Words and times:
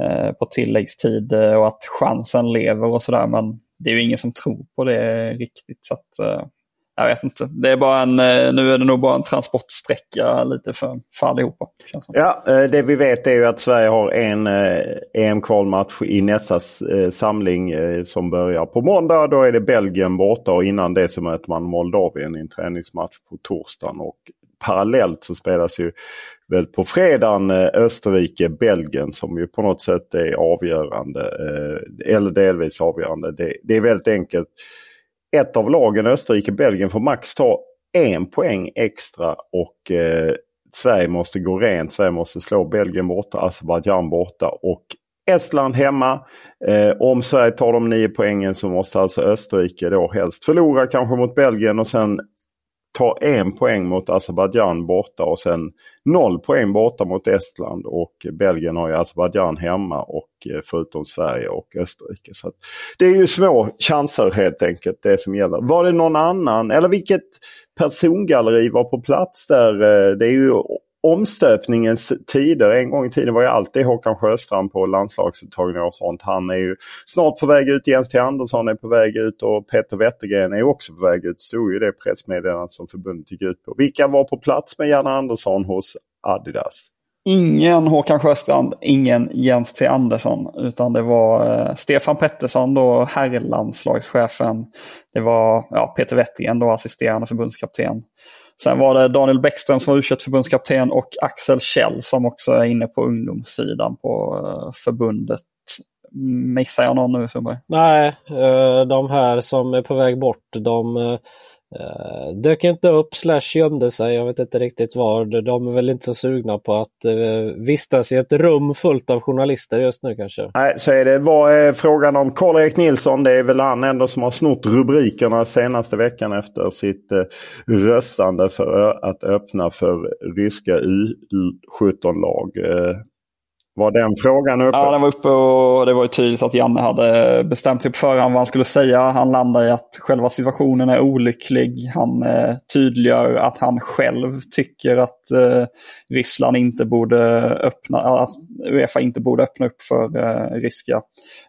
eh, 0.00 0.32
på 0.32 0.46
tilläggstid 0.50 1.32
och 1.32 1.66
att 1.66 1.84
chansen 2.00 2.52
lever 2.52 2.86
och 2.86 3.02
sådär. 3.02 3.26
Men 3.26 3.60
det 3.78 3.90
är 3.90 3.94
ju 3.94 4.02
ingen 4.02 4.18
som 4.18 4.32
tror 4.32 4.66
på 4.76 4.84
det 4.84 5.32
riktigt. 5.32 5.84
Så 5.84 5.94
att, 5.94 6.44
jag 6.96 7.06
vet 7.06 7.24
inte. 7.24 7.48
Det 7.50 7.70
är 7.70 7.76
bara 7.76 8.02
en, 8.02 8.18
eh, 8.18 8.52
nu 8.52 8.72
är 8.72 8.78
det 8.78 8.84
nog 8.84 9.00
bara 9.00 9.14
en 9.14 9.22
transportsträcka 9.22 10.44
lite 10.44 10.72
för, 10.72 11.00
för 11.14 11.26
allihopa. 11.26 11.66
Ja, 12.08 12.44
eh, 12.46 12.70
det 12.70 12.82
vi 12.82 12.94
vet 12.94 13.26
är 13.26 13.32
ju 13.32 13.46
att 13.46 13.60
Sverige 13.60 13.88
har 13.88 14.10
en 14.10 14.46
eh, 14.46 14.82
EM-kvalmatch 15.14 16.02
i 16.02 16.20
nästa 16.20 16.60
samling 17.10 17.74
som 18.04 18.30
börjar 18.30 18.66
på 18.66 18.80
måndag. 18.80 19.26
Då 19.26 19.42
är 19.42 19.52
det 19.52 19.60
Belgien 19.60 20.16
borta 20.16 20.52
och 20.52 20.64
innan 20.64 20.94
det 20.94 21.08
så 21.08 21.22
möter 21.22 21.48
man 21.48 21.62
Moldavien 21.62 22.36
i 22.36 22.40
en 22.40 22.48
träningsmatch 22.48 23.16
på 23.30 23.36
torsdagen. 23.42 24.00
Och 24.00 24.16
parallellt 24.66 25.24
så 25.24 25.34
spelas 25.34 25.80
ju 25.80 25.92
väl 26.48 26.66
på 26.66 26.84
fredagen 26.84 27.50
Österrike-Belgien 27.50 29.12
som 29.12 29.38
ju 29.38 29.46
på 29.46 29.62
något 29.62 29.82
sätt 29.82 30.14
är 30.14 30.34
avgörande. 30.34 31.30
Eller 32.06 32.30
delvis 32.30 32.80
avgörande. 32.80 33.32
Det, 33.32 33.56
det 33.62 33.76
är 33.76 33.80
väldigt 33.80 34.08
enkelt 34.08 34.48
ett 35.34 35.56
av 35.56 35.70
lagen, 35.70 36.06
Österrike-Belgien, 36.06 36.90
får 36.90 37.00
max 37.00 37.34
ta 37.34 37.60
en 37.92 38.26
poäng 38.26 38.70
extra 38.74 39.36
och 39.52 39.90
eh, 39.90 40.34
Sverige 40.74 41.08
måste 41.08 41.40
gå 41.40 41.58
rent. 41.58 41.92
Sverige 41.92 42.10
måste 42.10 42.40
slå 42.40 42.64
Belgien 42.64 43.08
borta, 43.08 43.40
Azerbajdzjan 43.40 44.10
borta 44.10 44.48
och 44.48 44.84
Estland 45.30 45.76
hemma. 45.76 46.20
Eh, 46.66 46.96
om 47.00 47.22
Sverige 47.22 47.50
tar 47.50 47.72
de 47.72 47.88
nio 47.88 48.08
poängen 48.08 48.54
så 48.54 48.68
måste 48.68 49.00
alltså 49.00 49.22
Österrike 49.22 49.88
då 49.88 50.12
helst 50.12 50.44
förlora 50.44 50.86
kanske 50.86 51.16
mot 51.16 51.34
Belgien 51.34 51.78
och 51.78 51.86
sen 51.86 52.20
ta 52.98 53.16
en 53.20 53.52
poäng 53.52 53.86
mot 53.86 54.10
Azerbajdzjan 54.10 54.86
borta 54.86 55.22
och 55.24 55.38
sen 55.38 55.60
noll 56.04 56.38
poäng 56.38 56.72
borta 56.72 57.04
mot 57.04 57.26
Estland. 57.26 57.86
Och 57.86 58.26
Belgien 58.32 58.76
har 58.76 58.88
ju 58.88 58.94
Azerbajdzjan 58.94 59.56
hemma 59.56 60.02
och 60.02 60.30
eh, 60.50 60.60
förutom 60.64 61.04
Sverige 61.04 61.48
och 61.48 61.76
Österrike. 61.76 62.30
Så 62.34 62.52
Det 62.98 63.06
är 63.06 63.16
ju 63.16 63.26
små 63.26 63.68
chanser 63.78 64.30
helt 64.30 64.62
enkelt 64.62 65.02
det 65.02 65.20
som 65.20 65.34
gäller. 65.34 65.68
Var 65.68 65.84
det 65.84 65.92
någon 65.92 66.16
annan 66.16 66.70
eller 66.70 66.88
vilket 66.88 67.22
persongalleri 67.78 68.68
var 68.68 68.84
på 68.84 69.00
plats 69.00 69.46
där? 69.46 69.74
Eh, 69.74 70.16
det 70.16 70.26
är 70.26 70.32
ju 70.32 70.52
omstöpningens 71.04 72.12
tider. 72.26 72.70
En 72.70 72.90
gång 72.90 73.06
i 73.06 73.10
tiden 73.10 73.34
var 73.34 73.42
ju 73.42 73.48
alltid 73.48 73.86
Håkan 73.86 74.16
Sjöstrand 74.16 74.72
på 74.72 74.86
landslagsuttagningar 74.86 75.86
och 75.86 75.94
sånt. 75.94 76.22
Han 76.22 76.50
är 76.50 76.54
ju 76.54 76.76
snart 77.06 77.40
på 77.40 77.46
väg 77.46 77.68
ut. 77.68 77.86
Jens 77.86 78.08
T 78.08 78.18
Andersson 78.18 78.68
är 78.68 78.74
på 78.74 78.88
väg 78.88 79.16
ut 79.16 79.42
och 79.42 79.68
Peter 79.68 79.96
Wettergren 79.96 80.52
är 80.52 80.62
också 80.62 80.94
på 80.94 81.06
väg 81.06 81.24
ut. 81.24 81.40
stod 81.40 81.72
ju 81.72 81.78
det 81.78 81.92
pressmeddelandet 81.92 82.72
som 82.72 82.86
förbundet 82.86 83.32
gick 83.32 83.42
ut 83.42 83.62
på. 83.62 83.74
Vilka 83.78 84.06
var 84.06 84.24
på 84.24 84.38
plats 84.38 84.78
med 84.78 84.88
Janne 84.88 85.10
Andersson 85.10 85.64
hos 85.64 85.96
Adidas? 86.22 86.88
Ingen 87.28 87.86
Håkan 87.86 88.20
Sjöstrand, 88.20 88.74
ingen 88.80 89.30
Jens 89.32 89.72
T 89.72 89.86
Andersson. 89.86 90.54
Utan 90.56 90.92
det 90.92 91.02
var 91.02 91.58
eh, 91.68 91.74
Stefan 91.74 92.16
Pettersson, 92.16 92.74
då 92.74 93.04
herrlandslagschefen. 93.04 94.66
Det 95.14 95.20
var 95.20 95.66
ja, 95.70 95.94
Peter 95.96 96.16
Wettergren, 96.16 96.58
då 96.58 96.70
assisterande 96.70 97.26
förbundskapten. 97.26 98.02
Sen 98.62 98.78
var 98.78 98.94
det 98.94 99.08
Daniel 99.08 99.40
Bäckström 99.40 99.80
som 99.80 99.94
var 99.94 99.98
u 99.98 100.02
förbundskapten 100.02 100.92
och 100.92 101.08
Axel 101.22 101.60
Kjell 101.60 102.02
som 102.02 102.26
också 102.26 102.52
är 102.52 102.64
inne 102.64 102.86
på 102.86 103.04
ungdomssidan 103.04 103.96
på 103.96 104.40
eh, 104.44 104.72
förbundet. 104.84 105.40
Missar 106.54 106.84
jag 106.84 106.96
någon 106.96 107.20
nu 107.20 107.28
Sundberg? 107.28 107.56
Nej, 107.66 108.08
eh, 108.30 108.86
de 108.86 109.10
här 109.10 109.40
som 109.40 109.74
är 109.74 109.82
på 109.82 109.94
väg 109.94 110.18
bort 110.18 110.44
de 110.58 110.96
eh, 110.96 111.18
Uh, 111.80 112.40
dök 112.42 112.64
inte 112.64 112.88
upp 112.88 113.14
slash 113.14 113.40
gömde 113.54 113.90
sig. 113.90 114.14
Jag 114.14 114.26
vet 114.26 114.38
inte 114.38 114.58
riktigt 114.58 114.96
var. 114.96 115.42
De 115.42 115.68
är 115.68 115.72
väl 115.72 115.90
inte 115.90 116.04
så 116.04 116.14
sugna 116.14 116.58
på 116.58 116.74
att 116.74 116.88
uh, 117.06 117.64
vistas 117.66 118.12
i 118.12 118.16
ett 118.16 118.32
rum 118.32 118.74
fullt 118.74 119.10
av 119.10 119.20
journalister 119.20 119.80
just 119.80 120.02
nu 120.02 120.14
kanske. 120.14 120.50
Nej, 120.54 120.74
så 120.76 120.92
är 120.92 121.04
det. 121.04 121.18
Vad 121.18 121.52
är 121.52 121.72
frågan 121.72 122.16
om 122.16 122.30
Karl-Erik 122.30 122.76
Nilsson? 122.76 123.22
Det 123.22 123.32
är 123.32 123.42
väl 123.42 123.60
han 123.60 123.84
ändå 123.84 124.06
som 124.06 124.22
har 124.22 124.30
snott 124.30 124.66
rubrikerna 124.66 125.44
senaste 125.44 125.96
veckan 125.96 126.32
efter 126.32 126.70
sitt 126.70 127.12
uh, 127.12 127.24
röstande 127.74 128.48
för 128.48 128.98
att 129.10 129.24
öppna 129.24 129.70
för 129.70 129.94
ryska 130.36 130.78
U17-lag. 130.78 132.50
Var 133.76 133.90
den 133.90 134.12
frågan 134.22 134.60
uppe? 134.60 134.78
Ja, 134.78 134.90
den 134.90 135.00
var 135.00 135.08
uppe 135.08 135.28
och 135.28 135.86
det 135.86 135.92
var 135.92 136.02
ju 136.02 136.08
tydligt 136.08 136.42
att 136.42 136.54
Janne 136.54 136.80
hade 136.80 137.44
bestämt 137.44 137.82
sig 137.82 137.92
på 137.92 137.98
förhand 137.98 138.32
vad 138.32 138.40
han 138.40 138.46
skulle 138.46 138.64
säga. 138.64 139.00
Han 139.00 139.30
landar 139.30 139.64
i 139.64 139.70
att 139.70 139.88
själva 140.00 140.30
situationen 140.30 140.88
är 140.88 141.00
olycklig. 141.00 141.90
Han 141.94 142.22
eh, 142.22 142.56
tydliggör 142.74 143.34
att 143.34 143.58
han 143.58 143.80
själv 143.80 144.40
tycker 144.56 144.96
att 144.96 145.30
eh, 145.30 145.64
Ryssland 146.10 146.56
inte 146.56 146.84
borde 146.84 147.40
öppna, 147.50 147.98
att 147.98 148.30
Uefa 148.70 149.00
inte 149.00 149.20
borde 149.20 149.42
öppna 149.42 149.66
upp 149.66 149.82
för 149.82 150.18
eh, 150.18 150.60
ryska 150.60 151.02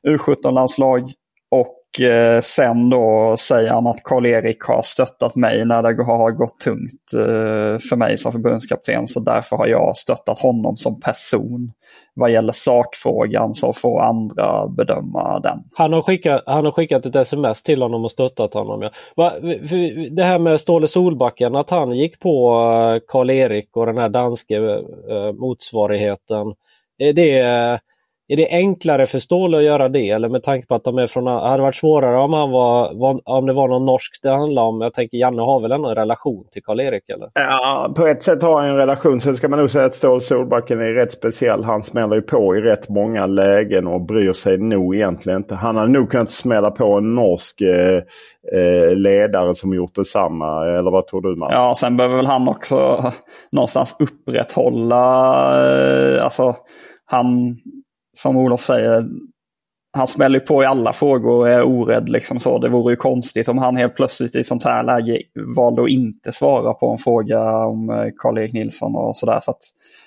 U17-landslag. 0.08 1.12
Och 1.52 1.85
Eh, 2.02 2.42
sen 2.42 2.90
då 2.90 3.36
säger 3.40 3.70
han 3.70 3.88
att 3.88 4.04
Karl-Erik 4.04 4.64
har 4.64 4.82
stöttat 4.82 5.36
mig 5.36 5.66
när 5.66 5.84
det 5.84 6.04
har 6.04 6.32
gått 6.32 6.60
tungt 6.60 7.14
eh, 7.14 7.80
för 7.90 7.96
mig 7.96 8.18
som 8.18 8.32
förbundskapten. 8.32 9.08
Så 9.08 9.20
därför 9.20 9.58
har 9.58 9.68
jag 9.68 9.98
stöttat 9.98 10.40
honom 10.40 10.78
som 10.78 11.00
person. 11.00 11.72
Vad 12.14 12.32
gäller 12.32 12.54
sakfrågan 12.54 13.56
så 13.56 13.74
får 13.74 14.02
andra 14.02 14.68
bedöma 14.68 15.40
den. 15.40 15.60
Han 15.76 15.94
har 15.94 16.02
skickat, 16.02 16.44
han 16.46 16.66
har 16.66 16.72
skickat 16.72 17.06
ett 17.06 17.16
sms 17.16 17.64
till 17.64 17.82
honom 17.82 18.04
och 18.04 18.12
stöttat 18.12 18.54
honom. 18.54 18.82
Ja. 18.82 18.90
Va, 19.16 19.34
det 20.12 20.24
här 20.24 20.40
med 20.40 20.62
Ståle 20.62 20.88
Solbacken, 20.88 21.56
att 21.56 21.70
han 21.70 21.92
gick 21.92 22.20
på 22.20 22.52
eh, 22.96 23.02
Karl-Erik 23.08 23.78
och 23.78 23.86
den 23.86 23.98
här 23.98 24.10
danske 24.10 24.56
eh, 24.56 25.34
motsvarigheten. 25.34 26.54
Är 26.98 27.14
det 27.14 27.40
är 27.40 27.80
det 28.28 28.50
enklare 28.50 29.06
för 29.06 29.20
Ståhle 29.20 29.58
att 29.58 29.64
göra 29.64 29.90
det? 29.90 30.10
Eller 30.10 30.30
med 30.30 30.44
tanke 30.44 30.68
på 30.68 30.76
att 30.76 30.84
de 30.84 30.98
är 30.98 31.08
från... 31.08 31.28
hade 31.28 31.58
det 31.58 31.62
varit 31.62 31.76
svårare 31.76 32.18
om, 32.18 32.34
han 32.34 32.52
var, 32.52 32.92
om 33.26 33.46
det 33.46 33.54
var 33.54 33.68
någon 33.68 33.86
norsk 33.86 34.20
det 34.22 34.30
handlade 34.30 34.68
om? 34.68 34.82
Jag 34.82 34.94
tänker 34.94 35.18
Janne 35.18 35.42
har 35.42 35.60
väl 35.60 35.72
ändå 35.72 35.90
en 35.90 35.96
relation 35.96 36.46
till 36.52 36.64
Karl-Erik? 36.64 37.10
eller? 37.10 37.30
Ja, 37.34 37.94
på 37.96 38.08
ett 38.08 38.24
sätt 38.24 38.44
har 38.44 38.62
han 38.62 38.70
en 38.70 38.76
relation. 38.76 39.20
Sen 39.20 39.36
ska 39.36 39.48
man 39.48 39.60
nog 39.60 39.70
säga 39.70 39.86
att 39.86 39.96
Ståhl 39.96 40.22
Solbacken 40.22 40.82
är 40.82 40.94
rätt 40.94 41.12
speciell. 41.12 41.64
Han 41.64 41.82
smäller 41.82 42.16
ju 42.16 42.22
på 42.22 42.56
i 42.56 42.62
rätt 42.62 42.90
många 42.90 43.26
lägen 43.26 43.88
och 43.88 44.02
bryr 44.02 44.34
sig 44.34 44.58
nog 44.58 44.96
egentligen 44.96 45.40
inte. 45.40 45.56
Han 45.56 45.76
hade 45.76 45.92
nog 45.92 46.10
kunnat 46.10 46.32
smälla 46.32 46.72
på 46.72 46.94
en 46.94 47.16
norsk 47.16 47.62
eh, 47.62 48.02
eh 48.60 48.96
ledare 48.96 49.56
som 49.56 49.74
gjort 49.74 49.96
detsamma. 49.96 50.66
Eller 50.80 50.92
vad 50.92 51.08
tror 51.08 51.22
du 51.22 51.36
Martin? 51.36 51.58
Ja, 51.58 51.76
sen 51.78 51.98
behöver 51.98 52.16
väl 52.16 52.26
han 52.26 52.48
också 52.48 53.04
någonstans 53.52 53.96
upprätthålla... 54.00 55.06
Eh, 55.68 56.24
alltså, 56.24 56.56
han 57.06 57.58
som 58.18 58.38
Olof 58.38 58.62
säger, 58.62 59.06
han 59.96 60.08
smäller 60.08 60.40
på 60.40 60.64
i 60.64 60.66
alla 60.66 60.94
frågor 60.94 61.32
och 61.32 61.50
är 61.50 61.64
orädd. 61.64 62.10
Liksom 62.10 62.40
så. 62.40 62.60
Det 62.60 62.70
vore 62.70 62.94
ju 62.94 62.98
konstigt 62.98 63.48
om 63.48 63.58
han 63.58 63.78
helt 63.78 63.96
plötsligt 63.96 64.36
i 64.36 64.44
sånt 64.44 64.64
här 64.64 64.84
läge 64.84 65.22
valde 65.56 65.82
att 65.82 65.90
inte 65.90 66.32
svara 66.32 66.74
på 66.74 66.92
en 66.92 66.98
fråga 66.98 67.66
om 67.66 67.90
eh, 67.90 68.08
Karl-Erik 68.18 68.54
Nilsson 68.54 68.96
och 68.96 69.18
sådär. 69.18 69.40
Så 69.42 69.54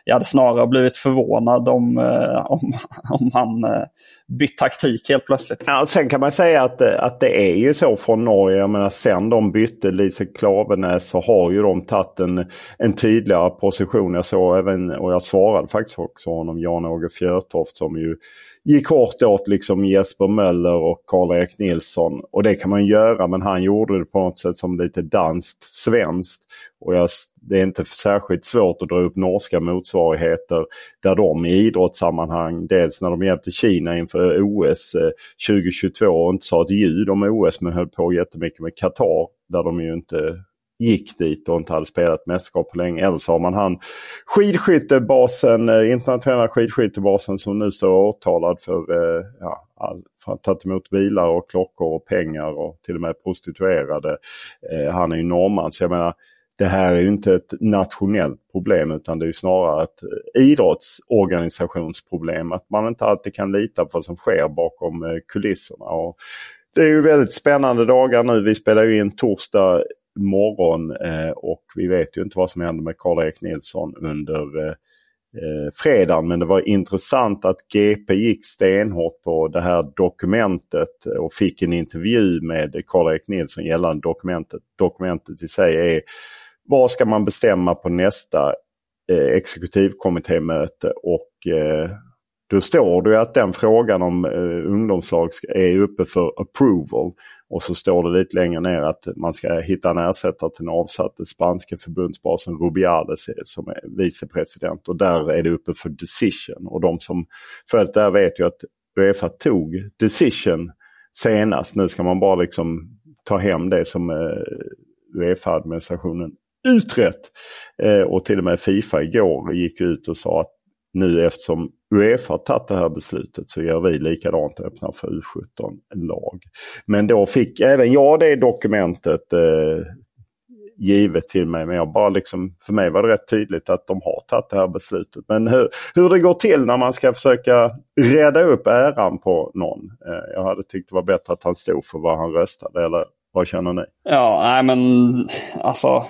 jag 0.04 0.14
hade 0.14 0.24
snarare 0.24 0.66
blivit 0.66 0.96
förvånad 0.96 1.68
om, 1.68 1.98
eh, 1.98 2.46
om, 2.46 2.72
om 3.20 3.30
han 3.34 3.64
eh, 3.64 3.84
bytt 4.28 4.56
taktik 4.56 5.08
helt 5.08 5.26
plötsligt. 5.26 5.64
Ja, 5.66 5.84
sen 5.86 6.08
kan 6.08 6.20
man 6.20 6.32
säga 6.32 6.62
att, 6.62 6.80
eh, 6.80 7.02
att 7.02 7.20
det 7.20 7.50
är 7.50 7.56
ju 7.56 7.74
så 7.74 7.96
från 7.96 8.24
Norge. 8.24 8.58
Jag 8.58 8.70
menar 8.70 8.88
sen 8.88 9.30
de 9.30 9.52
bytte 9.52 9.90
Lise 9.90 10.26
Klavenäs 10.26 11.08
så 11.08 11.20
har 11.20 11.50
ju 11.50 11.62
de 11.62 11.82
tagit 11.82 12.20
en, 12.20 12.46
en 12.78 12.92
tydligare 12.92 13.50
position. 13.50 14.14
Jag 14.14 14.24
såg 14.24 14.58
även, 14.58 14.90
och 14.90 15.12
jag 15.12 15.22
svarade 15.22 15.68
faktiskt 15.68 15.98
också 15.98 16.30
honom, 16.30 16.58
Jan-Åge 16.58 17.08
Fjörtoft 17.08 17.76
som 17.76 17.96
ju 17.96 18.16
gick 18.64 18.88
hårt 18.88 19.22
åt 19.22 19.48
liksom 19.48 19.84
Jesper 19.84 20.28
Möller 20.28 20.74
och 20.74 21.02
Karl-Erik 21.06 21.58
Nilsson. 21.58 22.22
Och 22.30 22.42
det 22.42 22.54
kan 22.54 22.70
man 22.70 22.86
göra 22.86 23.26
men 23.26 23.42
han 23.42 23.62
gjorde 23.62 23.98
det 23.98 24.04
på 24.04 24.18
något 24.18 24.38
sätt 24.38 24.58
som 24.58 24.80
lite 24.80 25.02
danskt 25.02 25.62
svenskt. 25.62 26.42
Och 26.80 26.94
jag, 26.94 27.08
det 27.48 27.58
är 27.58 27.62
inte 27.62 27.84
särskilt 27.84 28.44
svårt 28.44 28.82
att 28.82 28.88
dra 28.88 29.00
upp 29.00 29.16
norska 29.16 29.60
motsvarigheter 29.60 30.66
där 31.02 31.14
de 31.14 31.46
i 31.46 31.52
idrottssammanhang, 31.52 32.66
dels 32.66 33.00
när 33.02 33.10
de 33.10 33.22
hjälpte 33.22 33.50
Kina 33.50 33.98
inför 33.98 34.42
OS 34.42 34.92
2022 35.48 36.04
eh, 36.04 36.10
och 36.10 36.32
inte 36.32 36.46
sa 36.46 36.62
ett 36.62 36.70
ljud 36.70 37.10
om 37.10 37.22
OS 37.22 37.60
men 37.60 37.72
höll 37.72 37.88
på 37.88 38.12
jättemycket 38.12 38.60
med 38.60 38.76
Qatar 38.76 39.28
där 39.48 39.64
de 39.64 39.80
ju 39.80 39.92
inte 39.92 40.44
gick 40.78 41.18
dit 41.18 41.48
och 41.48 41.56
inte 41.56 41.72
hade 41.72 41.86
spelat 41.86 42.26
mästerskap 42.26 42.70
på 42.70 42.78
länge. 42.78 43.06
Eller 43.06 43.18
så 43.18 43.32
har 43.32 43.38
man 43.38 43.54
han 43.54 43.78
skidskyttebasen, 44.26 45.68
eh, 45.68 45.92
internationella 45.92 46.48
skidskyttebasen 46.48 47.38
som 47.38 47.58
nu 47.58 47.70
står 47.70 47.90
åtalad 47.90 48.60
för, 48.60 48.74
eh, 48.74 49.24
ja, 49.40 49.66
för 50.24 50.32
att 50.32 50.46
ha 50.46 50.52
tagit 50.52 50.64
emot 50.64 50.90
bilar 50.90 51.28
och 51.28 51.50
klockor 51.50 51.94
och 51.94 52.04
pengar 52.04 52.58
och 52.58 52.78
till 52.82 52.94
och 52.94 53.00
med 53.00 53.22
prostituerade. 53.22 54.18
Han 54.92 55.12
är 55.12 55.16
ju 55.16 55.22
norrman 55.22 55.72
så 55.72 55.84
jag 55.84 55.90
menar 55.90 56.14
det 56.58 56.66
här 56.66 56.94
är 56.94 57.00
ju 57.00 57.08
inte 57.08 57.34
ett 57.34 57.54
nationellt 57.60 58.40
problem 58.52 58.90
utan 58.90 59.18
det 59.18 59.26
är 59.26 59.32
snarare 59.32 59.84
ett 59.84 60.02
eh, 60.02 60.08
idrottsorganisationsproblem. 60.42 62.52
Att 62.52 62.70
man 62.70 62.88
inte 62.88 63.04
alltid 63.04 63.34
kan 63.34 63.52
lita 63.52 63.84
på 63.84 63.90
vad 63.92 64.04
som 64.04 64.16
sker 64.16 64.48
bakom 64.48 65.04
eh, 65.04 65.10
kulisserna. 65.32 65.84
Och 65.84 66.16
det 66.74 66.80
är 66.80 66.88
ju 66.88 67.02
väldigt 67.02 67.32
spännande 67.32 67.84
dagar 67.84 68.22
nu. 68.22 68.42
Vi 68.42 68.54
spelar 68.54 68.84
ju 68.84 69.00
in 69.00 69.16
torsdag 69.16 69.82
morgon 70.18 70.90
eh, 70.90 71.30
och 71.30 71.62
vi 71.76 71.86
vet 71.86 72.16
ju 72.16 72.22
inte 72.22 72.38
vad 72.38 72.50
som 72.50 72.62
händer 72.62 72.84
med 72.84 72.98
Karl-Erik 72.98 73.42
Nilsson 73.42 73.94
under 73.96 74.68
eh, 74.68 74.74
fredagen. 75.74 76.28
Men 76.28 76.38
det 76.38 76.46
var 76.46 76.68
intressant 76.68 77.44
att 77.44 77.68
GP 77.72 78.14
gick 78.14 78.46
stenhårt 78.46 79.22
på 79.22 79.48
det 79.48 79.60
här 79.60 79.92
dokumentet 79.96 81.06
och 81.18 81.32
fick 81.32 81.62
en 81.62 81.72
intervju 81.72 82.40
med 82.40 82.82
Karl-Erik 82.86 83.28
Nilsson 83.28 83.64
gällande 83.64 84.00
dokumentet. 84.00 84.62
Dokumentet 84.78 85.42
i 85.42 85.48
sig 85.48 85.76
är 85.76 86.02
vad 86.68 86.90
ska 86.90 87.04
man 87.04 87.24
bestämma 87.24 87.74
på 87.74 87.88
nästa 87.88 88.54
eh, 89.12 89.26
exekutivkommittémöte 89.36 90.90
och 90.90 91.52
eh, 91.52 91.90
då 92.50 92.60
står 92.60 93.02
det 93.02 93.20
att 93.20 93.34
den 93.34 93.52
frågan 93.52 94.02
om 94.02 94.24
eh, 94.24 94.72
ungdomslag 94.72 95.28
är 95.48 95.76
uppe 95.76 96.04
för 96.04 96.32
approval. 96.42 97.12
Och 97.50 97.62
så 97.62 97.74
står 97.74 98.02
det 98.02 98.18
lite 98.18 98.36
längre 98.36 98.60
ner 98.60 98.82
att 98.82 99.08
man 99.16 99.34
ska 99.34 99.60
hitta 99.60 99.90
en 99.90 99.98
ersättare 99.98 100.50
till 100.50 100.64
den 100.64 100.74
avsatte 100.74 101.26
spanske 101.26 101.78
förbundsbasen 101.78 102.54
Rubiales 102.54 103.28
eh, 103.28 103.34
som 103.44 103.68
är 103.68 103.96
vicepresident. 103.96 104.88
Och 104.88 104.96
där 104.96 105.30
är 105.30 105.42
det 105.42 105.50
uppe 105.50 105.74
för 105.74 105.88
decision. 105.88 106.66
Och 106.66 106.80
de 106.80 107.00
som 107.00 107.26
följt 107.70 107.94
det 107.94 108.00
här 108.00 108.10
vet 108.10 108.40
ju 108.40 108.46
att 108.46 108.64
Uefa 109.00 109.28
tog 109.28 109.74
decision 110.00 110.72
senast. 111.12 111.76
Nu 111.76 111.88
ska 111.88 112.02
man 112.02 112.20
bara 112.20 112.34
liksom 112.34 112.98
ta 113.24 113.38
hem 113.38 113.70
det 113.70 113.84
som 113.84 114.10
eh, 114.10 115.18
Uefa-administrationen 115.20 116.30
utrett. 116.68 117.20
Eh, 117.82 118.00
och 118.00 118.24
till 118.24 118.38
och 118.38 118.44
med 118.44 118.60
Fifa 118.60 119.02
igår 119.02 119.54
gick 119.54 119.80
ut 119.80 120.08
och 120.08 120.16
sa 120.16 120.40
att 120.40 120.50
nu 120.92 121.26
eftersom 121.26 121.70
Uefa 121.94 122.32
har 122.32 122.38
tagit 122.38 122.68
det 122.68 122.76
här 122.76 122.88
beslutet 122.88 123.50
så 123.50 123.62
gör 123.62 123.80
vi 123.80 123.98
likadant 123.98 124.60
och 124.60 124.66
öppnar 124.66 124.92
för 124.92 125.08
U17-lag. 125.08 126.40
Men 126.86 127.06
då 127.06 127.26
fick 127.26 127.60
även 127.60 127.92
jag 127.92 128.20
det 128.20 128.36
dokumentet 128.36 129.32
eh, 129.32 129.84
givet 130.78 131.28
till 131.28 131.46
mig. 131.46 131.66
Men 131.66 131.76
jag 131.76 131.92
bara 131.92 132.08
liksom, 132.08 132.54
för 132.60 132.72
mig 132.72 132.90
var 132.90 133.02
det 133.02 133.08
rätt 133.14 133.28
tydligt 133.30 133.70
att 133.70 133.86
de 133.86 134.00
har 134.04 134.22
tagit 134.28 134.50
det 134.50 134.56
här 134.56 134.68
beslutet. 134.68 135.24
Men 135.28 135.48
hur, 135.48 135.68
hur 135.94 136.08
det 136.08 136.18
går 136.18 136.34
till 136.34 136.64
när 136.64 136.76
man 136.76 136.92
ska 136.92 137.12
försöka 137.12 137.70
rädda 138.00 138.42
upp 138.42 138.66
äran 138.66 139.18
på 139.18 139.50
någon. 139.54 139.78
Eh, 140.06 140.34
jag 140.34 140.44
hade 140.44 140.62
tyckt 140.62 140.88
det 140.88 140.94
var 140.94 141.02
bättre 141.02 141.32
att 141.32 141.44
han 141.44 141.54
stod 141.54 141.84
för 141.84 141.98
vad 141.98 142.18
han 142.18 142.32
röstade. 142.32 142.84
Eller 142.84 143.04
vad 143.32 143.46
känner 143.46 143.72
ni? 143.72 143.82
Ja, 144.04 144.40
nej 144.42 144.62
men 144.62 145.28
alltså 145.60 146.04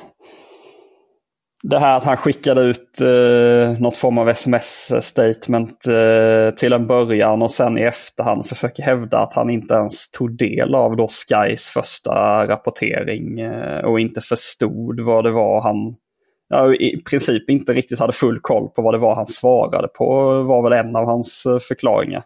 det 1.62 1.78
här 1.78 1.96
att 1.96 2.04
han 2.04 2.16
skickade 2.16 2.60
ut 2.60 3.00
eh, 3.00 3.80
något 3.80 3.96
form 3.96 4.18
av 4.18 4.28
sms-statement 4.28 5.86
eh, 5.86 6.54
till 6.54 6.72
en 6.72 6.86
början 6.86 7.42
och 7.42 7.50
sen 7.50 7.78
i 7.78 7.82
efterhand 7.82 8.46
försöker 8.46 8.82
hävda 8.82 9.18
att 9.18 9.32
han 9.32 9.50
inte 9.50 9.74
ens 9.74 10.10
tog 10.10 10.36
del 10.36 10.74
av 10.74 10.96
då 10.96 11.08
Skys 11.08 11.66
första 11.66 12.46
rapportering 12.46 13.40
eh, 13.40 13.84
och 13.84 14.00
inte 14.00 14.20
förstod 14.20 15.00
vad 15.00 15.24
det 15.24 15.30
var 15.30 15.60
han 15.60 15.94
ja, 16.48 16.74
i 16.74 17.02
princip 17.10 17.50
inte 17.50 17.72
riktigt 17.72 17.98
hade 17.98 18.12
full 18.12 18.38
koll 18.40 18.68
på 18.68 18.82
vad 18.82 18.94
det 18.94 18.98
var 18.98 19.14
han 19.14 19.26
svarade 19.26 19.88
på 19.88 20.06
var 20.42 20.62
väl 20.62 20.86
en 20.86 20.96
av 20.96 21.04
hans 21.04 21.46
eh, 21.46 21.58
förklaringar. 21.58 22.22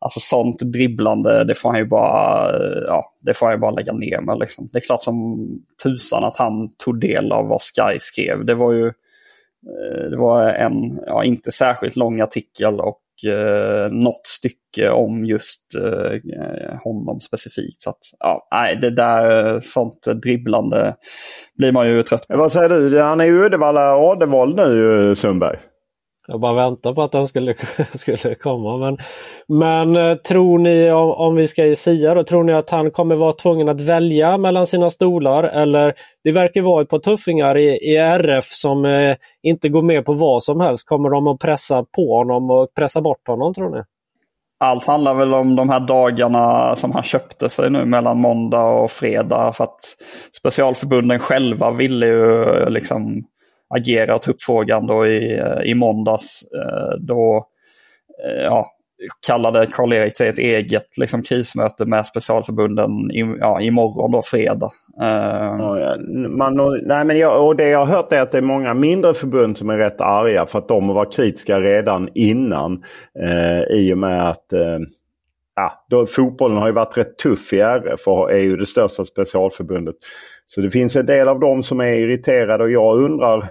Alltså 0.00 0.20
sånt 0.20 0.58
dribblande, 0.58 1.44
det 1.44 1.54
får 1.54 1.68
han 1.68 1.78
ju 1.78 1.84
bara, 1.84 2.50
eh, 2.56 2.82
ja, 2.86 3.04
det 3.20 3.34
får 3.34 3.46
han 3.46 3.54
ju 3.54 3.60
bara 3.60 3.70
lägga 3.70 3.92
ner 3.92 4.20
med. 4.20 4.38
Liksom. 4.38 4.68
Det 4.72 4.78
är 4.78 4.82
klart 4.82 5.02
som 5.02 5.48
tusan 5.82 6.24
att 6.24 6.36
han 6.36 6.74
tog 6.84 7.00
del 7.00 7.32
av 7.32 7.48
vad 7.48 7.60
Sky 7.60 7.98
skrev. 7.98 8.44
Det 8.44 8.54
var 8.54 8.72
ju 8.72 8.86
eh, 8.86 10.10
det 10.10 10.16
var 10.16 10.48
en, 10.48 11.00
ja, 11.06 11.24
inte 11.24 11.52
särskilt 11.52 11.96
lång 11.96 12.20
artikel 12.20 12.80
och 12.80 13.00
eh, 13.30 13.90
något 13.90 14.26
stycke 14.26 14.90
om 14.90 15.24
just 15.24 15.60
eh, 15.74 16.78
honom 16.84 17.20
specifikt. 17.20 17.80
Så 17.80 17.90
att, 17.90 17.98
ja, 18.18 18.48
nej, 18.50 18.76
det 18.76 18.90
där 18.90 19.54
eh, 19.54 19.60
sånt 19.60 20.02
dribblande 20.22 20.94
blir 21.56 21.72
man 21.72 21.88
ju 21.88 22.02
trött 22.02 22.28
på. 22.28 22.36
Vad 22.36 22.52
säger 22.52 22.68
du? 22.68 23.00
Han 23.00 23.20
är 23.20 23.24
ju 23.24 23.44
Uddevalla 23.44 23.96
Adevold 23.96 24.56
nu, 24.56 25.14
Sundberg. 25.14 25.58
Jag 26.30 26.40
bara 26.40 26.52
väntar 26.52 26.94
på 26.94 27.02
att 27.02 27.12
den 27.12 27.26
skulle, 27.26 27.54
skulle 27.94 28.34
komma. 28.34 28.76
Men, 28.76 28.98
men 29.48 29.96
eh, 29.96 30.16
tror 30.16 30.58
ni, 30.58 30.90
om, 30.90 31.10
om 31.10 31.36
vi 31.36 31.48
ska 31.48 31.74
sia 31.76 32.14
då, 32.14 32.24
tror 32.24 32.44
ni 32.44 32.52
att 32.52 32.70
han 32.70 32.90
kommer 32.90 33.16
vara 33.16 33.32
tvungen 33.32 33.68
att 33.68 33.80
välja 33.80 34.38
mellan 34.38 34.66
sina 34.66 34.90
stolar? 34.90 35.44
Eller 35.44 35.94
det 36.24 36.32
verkar 36.32 36.62
vara 36.62 36.82
ett 36.82 36.88
par 36.88 36.98
tuffingar 36.98 37.58
i, 37.58 37.68
i 37.68 37.96
RF 37.96 38.44
som 38.44 38.84
eh, 38.84 39.16
inte 39.42 39.68
går 39.68 39.82
med 39.82 40.04
på 40.04 40.12
vad 40.12 40.42
som 40.42 40.60
helst. 40.60 40.88
Kommer 40.88 41.10
de 41.10 41.26
att 41.26 41.38
pressa 41.38 41.84
på 41.96 42.16
honom 42.16 42.50
och 42.50 42.74
pressa 42.74 43.00
bort 43.00 43.28
honom 43.28 43.54
tror 43.54 43.76
ni? 43.76 43.82
Allt 44.60 44.86
handlar 44.86 45.14
väl 45.14 45.34
om 45.34 45.56
de 45.56 45.68
här 45.68 45.80
dagarna 45.80 46.76
som 46.76 46.92
han 46.92 47.02
köpte 47.02 47.48
sig 47.48 47.70
nu 47.70 47.84
mellan 47.84 48.18
måndag 48.18 48.64
och 48.64 48.90
fredag. 48.90 49.52
För 49.52 49.64
att 49.64 49.80
specialförbunden 50.36 51.18
själva 51.18 51.70
ville 51.70 52.06
ju 52.06 52.44
liksom 52.70 53.24
agera 53.74 54.18
frågan 54.40 54.86
då 54.86 55.06
i, 55.06 55.38
eh, 55.38 55.62
i 55.64 55.74
måndags. 55.74 56.42
Eh, 56.42 56.98
då 57.00 57.46
eh, 58.24 58.44
ja, 58.44 58.66
kallade 59.26 59.66
Karl-Erik 59.66 60.14
till 60.14 60.26
ett 60.26 60.38
eget 60.38 60.98
liksom, 60.98 61.22
krismöte 61.22 61.84
med 61.84 62.06
specialförbunden 62.06 63.10
i, 63.10 63.36
ja, 63.40 63.60
imorgon 63.60 64.12
då, 64.12 64.22
fredag. 64.22 64.70
Uh... 65.02 66.28
Man, 66.28 66.80
nej, 66.82 67.04
men 67.04 67.18
jag, 67.18 67.46
och 67.46 67.56
det 67.56 67.68
jag 67.68 67.78
har 67.78 67.96
hört 67.96 68.12
är 68.12 68.22
att 68.22 68.32
det 68.32 68.38
är 68.38 68.42
många 68.42 68.74
mindre 68.74 69.14
förbund 69.14 69.58
som 69.58 69.70
är 69.70 69.76
rätt 69.76 70.00
arga 70.00 70.46
för 70.46 70.58
att 70.58 70.68
de 70.68 70.88
var 70.88 71.12
kritiska 71.12 71.60
redan 71.60 72.08
innan. 72.14 72.82
Eh, 73.20 73.76
I 73.76 73.94
och 73.94 73.98
med 73.98 74.28
att 74.28 74.52
eh, 74.52 74.78
ja, 75.56 75.84
då, 75.90 76.06
fotbollen 76.06 76.56
har 76.56 76.66
ju 76.66 76.72
varit 76.72 76.98
rätt 76.98 77.18
tuff 77.18 77.52
i 77.52 77.60
RF 77.60 78.08
och 78.08 78.32
är 78.32 78.38
ju 78.38 78.56
det 78.56 78.66
största 78.66 79.04
specialförbundet. 79.04 79.96
Så 80.44 80.60
det 80.60 80.70
finns 80.70 80.96
en 80.96 81.06
del 81.06 81.28
av 81.28 81.40
dem 81.40 81.62
som 81.62 81.80
är 81.80 81.92
irriterade 81.92 82.64
och 82.64 82.70
jag 82.70 82.98
undrar 82.98 83.50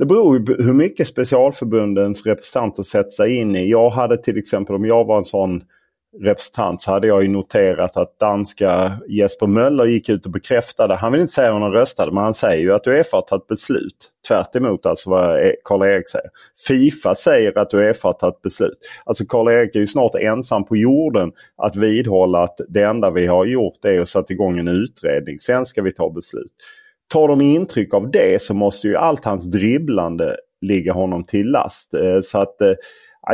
det 0.00 0.06
beror 0.06 0.38
ju 0.38 0.64
hur 0.64 0.72
mycket 0.72 1.06
specialförbundens 1.06 2.26
representanter 2.26 2.82
sätter 2.82 3.10
sig 3.10 3.36
in 3.36 3.56
i. 3.56 3.70
Jag 3.70 3.90
hade 3.90 4.22
till 4.22 4.38
exempel 4.38 4.76
om 4.76 4.84
jag 4.84 5.04
var 5.04 5.18
en 5.18 5.24
sån 5.24 5.62
representant 6.20 6.82
så 6.82 6.90
hade 6.90 7.06
jag 7.06 7.22
ju 7.22 7.28
noterat 7.28 7.96
att 7.96 8.18
danska 8.18 8.98
Jesper 9.08 9.46
Möller 9.46 9.84
gick 9.84 10.08
ut 10.08 10.26
och 10.26 10.32
bekräftade. 10.32 10.96
Han 10.96 11.12
vill 11.12 11.20
inte 11.20 11.32
säga 11.32 11.52
hur 11.52 11.60
han 11.60 11.72
röstade 11.72 12.12
men 12.12 12.24
han 12.24 12.34
säger 12.34 12.62
ju 12.62 12.72
att 12.72 12.86
Uefa 12.86 13.16
har 13.16 13.22
tagit 13.22 13.46
beslut. 13.46 14.10
Tvärt 14.28 14.56
emot 14.56 14.86
alltså 14.86 15.10
vad 15.10 15.40
e- 15.40 15.56
Karl-Erik 15.64 16.08
säger. 16.08 16.30
Fifa 16.66 17.14
säger 17.14 17.58
att 17.58 17.74
Uefa 17.74 18.08
har 18.08 18.12
tagit 18.12 18.42
beslut. 18.42 18.78
Alltså 19.04 19.24
Karl-Erik 19.24 19.76
är 19.76 19.80
ju 19.80 19.86
snart 19.86 20.14
ensam 20.14 20.64
på 20.64 20.76
jorden 20.76 21.32
att 21.56 21.76
vidhålla 21.76 22.42
att 22.42 22.60
det 22.68 22.82
enda 22.82 23.10
vi 23.10 23.26
har 23.26 23.46
gjort 23.46 23.84
är 23.84 24.00
att 24.00 24.08
sätta 24.08 24.32
igång 24.32 24.58
en 24.58 24.68
utredning. 24.68 25.38
Sen 25.38 25.66
ska 25.66 25.82
vi 25.82 25.92
ta 25.92 26.10
beslut. 26.10 26.52
Tar 27.12 27.28
de 27.28 27.40
intryck 27.40 27.94
av 27.94 28.10
det 28.10 28.42
så 28.42 28.54
måste 28.54 28.88
ju 28.88 28.96
allt 28.96 29.24
hans 29.24 29.50
dribblande 29.50 30.36
ligga 30.60 30.92
honom 30.92 31.24
till 31.24 31.50
last. 31.50 31.94
Eh, 31.94 32.20
så 32.22 32.38
att 32.38 32.60
eh, 32.60 32.72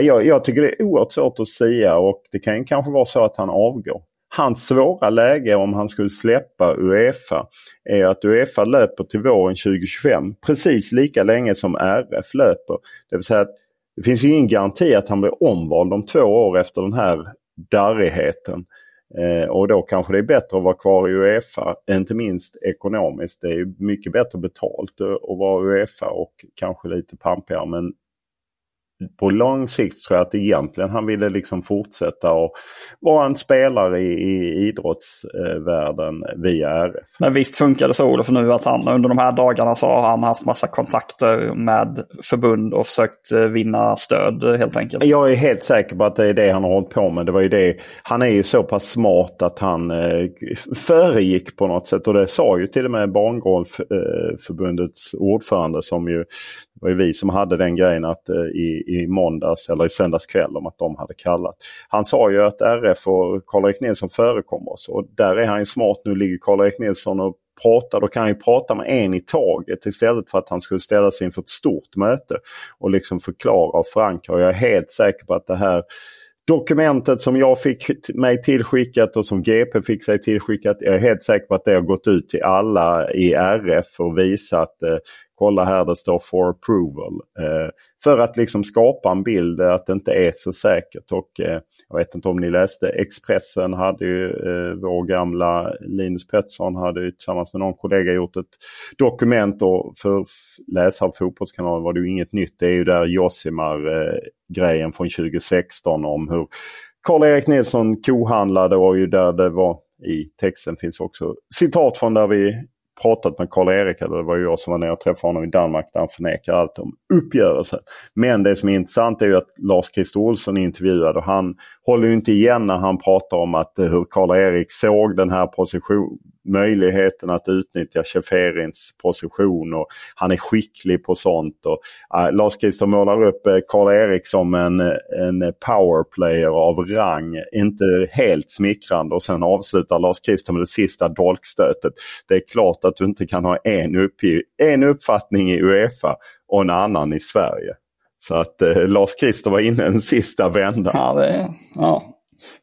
jag, 0.02 0.26
jag 0.26 0.44
tycker 0.44 0.62
det 0.62 0.68
är 0.68 0.82
oerhört 0.82 1.12
svårt 1.12 1.40
att 1.40 1.48
säga 1.48 1.96
och 1.96 2.22
det 2.32 2.38
kan 2.38 2.64
kanske 2.64 2.90
vara 2.90 3.04
så 3.04 3.24
att 3.24 3.36
han 3.36 3.50
avgår. 3.50 4.02
Hans 4.28 4.66
svåra 4.66 5.10
läge 5.10 5.54
om 5.54 5.74
han 5.74 5.88
skulle 5.88 6.10
släppa 6.10 6.74
Uefa 6.78 7.46
är 7.90 8.04
att 8.04 8.24
Uefa 8.24 8.64
löper 8.64 9.04
till 9.04 9.20
våren 9.20 9.54
2025 9.54 10.34
precis 10.46 10.92
lika 10.92 11.22
länge 11.22 11.54
som 11.54 11.74
RF 11.74 12.34
löper. 12.34 12.78
Det 13.10 13.16
vill 13.16 13.22
säga 13.22 13.40
att 13.40 13.54
det 13.96 14.02
finns 14.02 14.24
ju 14.24 14.28
ingen 14.28 14.48
garanti 14.48 14.94
att 14.94 15.08
han 15.08 15.20
blir 15.20 15.42
omvald 15.42 15.92
om 15.92 16.06
två 16.06 16.20
år 16.20 16.58
efter 16.58 16.82
den 16.82 16.92
här 16.92 17.18
darrigheten. 17.70 18.64
Eh, 19.14 19.48
och 19.48 19.68
då 19.68 19.82
kanske 19.82 20.12
det 20.12 20.18
är 20.18 20.22
bättre 20.22 20.58
att 20.58 20.64
vara 20.64 20.74
kvar 20.74 21.08
i 21.08 21.12
Uefa, 21.12 21.76
inte 21.90 22.14
minst 22.14 22.56
ekonomiskt. 22.62 23.40
Det 23.40 23.48
är 23.52 23.82
mycket 23.84 24.12
bättre 24.12 24.38
betalt 24.38 25.00
att 25.00 25.38
vara 25.38 25.64
Uefa 25.64 26.06
och 26.06 26.32
kanske 26.54 26.88
lite 26.88 27.16
pampigare. 27.16 27.66
Men 27.66 27.92
på 29.20 29.30
lång 29.30 29.68
sikt 29.68 30.02
tror 30.02 30.18
jag 30.18 30.26
att 30.26 30.34
egentligen 30.34 30.90
han 30.90 31.06
ville 31.06 31.28
liksom 31.28 31.62
fortsätta 31.62 32.32
och 32.32 32.52
vara 33.00 33.26
en 33.26 33.36
spelare 33.36 34.00
i, 34.00 34.12
i 34.12 34.68
idrottsvärlden 34.68 36.42
via 36.42 36.70
RF. 36.70 37.06
Men 37.18 37.32
visst 37.32 37.58
funkar 37.58 37.88
det 37.88 37.94
så 37.94 38.06
Olof 38.06 38.28
nu 38.28 38.52
att 38.52 38.64
han 38.64 38.88
under 38.88 39.08
de 39.08 39.18
här 39.18 39.32
dagarna 39.32 39.74
så 39.74 39.86
har 39.86 40.02
han 40.02 40.22
haft 40.22 40.44
massa 40.44 40.66
kontakter 40.66 41.54
med 41.54 42.04
förbund 42.22 42.74
och 42.74 42.86
försökt 42.86 43.32
eh, 43.32 43.40
vinna 43.40 43.96
stöd 43.96 44.58
helt 44.58 44.76
enkelt? 44.76 45.04
Jag 45.04 45.32
är 45.32 45.36
helt 45.36 45.62
säker 45.62 45.96
på 45.96 46.04
att 46.04 46.16
det 46.16 46.28
är 46.28 46.34
det 46.34 46.50
han 46.50 46.64
har 46.64 46.70
hållit 46.70 46.90
på 46.90 47.10
med. 47.10 47.26
Det 47.26 47.32
var 47.32 47.40
ju 47.40 47.48
det. 47.48 47.76
Han 48.02 48.22
är 48.22 48.26
ju 48.26 48.42
så 48.42 48.62
pass 48.62 48.84
smart 48.84 49.42
att 49.42 49.58
han 49.58 49.90
eh, 49.90 50.28
föregick 50.76 51.56
på 51.56 51.66
något 51.66 51.86
sätt 51.86 52.08
och 52.08 52.14
det 52.14 52.26
sa 52.26 52.58
ju 52.58 52.66
till 52.66 52.84
och 52.84 52.90
med 52.90 53.12
Barngolfförbundets 53.12 55.14
eh, 55.14 55.20
ordförande 55.20 55.82
som 55.82 56.08
ju 56.08 56.24
det 56.80 56.84
var 56.84 56.88
ju 56.88 56.96
vi 56.96 57.14
som 57.14 57.28
hade 57.28 57.56
den 57.56 57.76
grejen 57.76 58.04
att 58.04 58.28
eh, 58.28 58.36
i, 58.36 58.84
i 58.86 59.06
måndags 59.06 59.68
eller 59.68 59.86
i 59.86 59.88
söndags 59.88 60.26
kväll 60.26 60.56
om 60.56 60.66
att 60.66 60.78
de 60.78 60.96
hade 60.96 61.14
kallat. 61.14 61.56
Han 61.88 62.04
sa 62.04 62.30
ju 62.30 62.42
att 62.42 62.60
RF 62.60 63.06
och 63.06 63.46
Karl-Erik 63.46 63.80
Nilsson 63.80 64.08
förekommer 64.08 64.72
oss 64.72 64.88
och 64.88 65.06
där 65.16 65.36
är 65.36 65.46
han 65.46 65.58
ju 65.58 65.64
smart. 65.64 65.96
Nu 66.04 66.14
ligger 66.14 66.38
Karl-Erik 66.40 66.78
Nilsson 66.78 67.20
och 67.20 67.36
pratar. 67.62 68.00
Då 68.00 68.08
kan 68.08 68.20
han 68.20 68.30
ju 68.30 68.34
prata 68.34 68.74
med 68.74 68.86
en 68.88 69.14
i 69.14 69.20
taget 69.20 69.86
istället 69.86 70.30
för 70.30 70.38
att 70.38 70.48
han 70.48 70.60
skulle 70.60 70.80
ställa 70.80 71.10
sig 71.10 71.24
inför 71.24 71.42
ett 71.42 71.48
stort 71.48 71.96
möte 71.96 72.36
och 72.78 72.90
liksom 72.90 73.20
förklara 73.20 73.78
och 73.78 73.86
förankra. 73.86 74.34
Och 74.34 74.40
jag 74.40 74.48
är 74.48 74.54
helt 74.54 74.90
säker 74.90 75.26
på 75.26 75.34
att 75.34 75.46
det 75.46 75.56
här 75.56 75.82
dokumentet 76.46 77.20
som 77.20 77.36
jag 77.36 77.60
fick 77.60 77.86
mig 78.14 78.42
tillskickat 78.42 79.16
och 79.16 79.26
som 79.26 79.42
GP 79.42 79.82
fick 79.82 80.04
sig 80.04 80.20
tillskickat. 80.20 80.76
Jag 80.80 80.94
är 80.94 80.98
helt 80.98 81.22
säker 81.22 81.46
på 81.46 81.54
att 81.54 81.64
det 81.64 81.74
har 81.74 81.80
gått 81.80 82.08
ut 82.08 82.28
till 82.28 82.42
alla 82.42 83.12
i 83.12 83.32
RF 83.32 84.00
och 84.00 84.18
visat 84.18 84.82
eh, 84.82 84.96
kolla 85.34 85.64
här 85.64 85.84
det 85.84 85.96
står 85.96 86.18
for 86.18 86.50
approval. 86.50 87.14
Eh, 87.38 87.70
för 88.06 88.18
att 88.18 88.36
liksom 88.36 88.64
skapa 88.64 89.10
en 89.10 89.22
bild 89.22 89.60
att 89.60 89.86
det 89.86 89.92
inte 89.92 90.12
är 90.12 90.32
så 90.34 90.52
säkert. 90.52 91.12
Och 91.12 91.40
eh, 91.40 91.60
jag 91.88 91.98
vet 91.98 92.14
inte 92.14 92.28
om 92.28 92.36
ni 92.36 92.50
läste 92.50 92.88
Expressen 92.88 93.72
hade 93.72 94.04
ju 94.04 94.24
eh, 94.26 94.74
vår 94.74 95.06
gamla 95.06 95.72
Linus 95.80 96.26
Pettersson 96.26 96.76
hade 96.76 97.04
ju 97.04 97.10
tillsammans 97.10 97.54
med 97.54 97.60
någon 97.60 97.74
kollega 97.74 98.12
gjort 98.12 98.36
ett 98.36 98.46
dokument 98.98 99.62
och 99.62 99.94
för 99.96 100.24
läsare 100.66 101.08
av 101.08 101.12
Fotbollskanalen 101.12 101.82
var 101.82 101.92
det 101.92 102.00
ju 102.00 102.10
inget 102.10 102.32
nytt. 102.32 102.58
Det 102.58 102.66
är 102.66 102.72
ju 102.72 102.84
där 102.84 103.06
Josimar 103.06 103.76
eh, 103.76 104.18
grejen 104.54 104.92
från 104.92 105.08
2016 105.08 106.04
om 106.04 106.28
hur 106.28 106.46
Karl-Erik 107.02 107.46
Nilsson 107.46 108.02
kohandlade 108.02 108.76
och 108.76 108.98
ju 108.98 109.06
där 109.06 109.32
det 109.32 109.48
var 109.48 109.78
i 110.06 110.24
texten 110.40 110.76
finns 110.76 111.00
också 111.00 111.34
citat 111.54 111.98
från 111.98 112.14
där 112.14 112.26
vi 112.26 112.54
pratat 113.02 113.38
med 113.38 113.50
Karl-Erik, 113.50 114.00
eller 114.00 114.16
det 114.16 114.22
var 114.22 114.36
jag 114.36 114.58
som 114.58 114.70
var 114.70 114.78
nere 114.78 114.92
och 114.92 115.00
träffade 115.00 115.28
honom 115.28 115.44
i 115.44 115.50
Danmark, 115.50 115.90
där 115.92 116.00
han 116.00 116.08
förnekar 116.08 116.52
allt 116.52 116.78
om 116.78 116.92
uppgörelsen. 117.14 117.78
Men 118.14 118.42
det 118.42 118.56
som 118.56 118.68
är 118.68 118.74
intressant 118.74 119.22
är 119.22 119.26
ju 119.26 119.36
att 119.36 119.54
Lars-Christer 119.58 120.20
Olsson 120.20 120.56
är 120.56 120.62
intervjuad 120.62 121.16
och 121.16 121.22
han 121.22 121.54
håller 121.86 122.08
ju 122.08 122.14
inte 122.14 122.32
igen 122.32 122.66
när 122.66 122.76
han 122.76 122.98
pratar 122.98 123.36
om 123.36 123.54
att 123.54 123.78
eh, 123.78 123.84
hur 123.84 124.06
Karl-Erik 124.10 124.72
såg 124.72 125.16
den 125.16 125.30
här 125.30 125.46
position, 125.46 126.18
möjligheten 126.46 127.30
att 127.30 127.48
utnyttja 127.48 128.04
Cheferins 128.04 128.94
position 129.02 129.74
och 129.74 129.86
han 130.14 130.30
är 130.30 130.36
skicklig 130.36 131.04
på 131.04 131.14
sånt. 131.14 131.66
Och, 131.66 131.78
äh, 132.20 132.32
Lars-Christer 132.32 132.86
målar 132.86 133.22
upp 133.22 133.46
äh, 133.46 133.56
Karl-Erik 133.68 134.26
som 134.26 134.54
en, 134.54 134.80
en 134.80 135.52
powerplayer 135.66 136.48
av 136.48 136.76
rang, 136.76 137.34
inte 137.52 137.84
helt 138.10 138.50
smickrande 138.50 139.14
och 139.14 139.22
sen 139.22 139.42
avslutar 139.42 139.98
Lars-Christer 139.98 140.52
med 140.52 140.62
det 140.62 140.66
sista 140.66 141.08
dolkstötet. 141.08 141.92
Det 142.28 142.34
är 142.34 142.42
klart 142.52 142.84
att 142.84 142.96
du 142.96 143.04
inte 143.04 143.26
kan 143.26 143.44
ha 143.44 143.56
en, 143.56 144.10
en 144.62 144.82
uppfattning 144.82 145.50
i 145.50 145.62
Uefa 145.62 146.16
och 146.48 146.60
en 146.60 146.70
annan 146.70 147.12
i 147.12 147.20
Sverige. 147.20 147.74
Så 148.18 148.34
att 148.34 148.62
äh, 148.62 148.68
eh, 148.68 148.88
Lars-Christer 148.88 149.50
var 149.50 149.60
inne 149.60 149.84
en 149.84 150.00
sista 150.00 150.48
vända. 150.48 150.90
Ja, 150.94 151.14
det, 151.14 151.48
ja, 151.74 152.02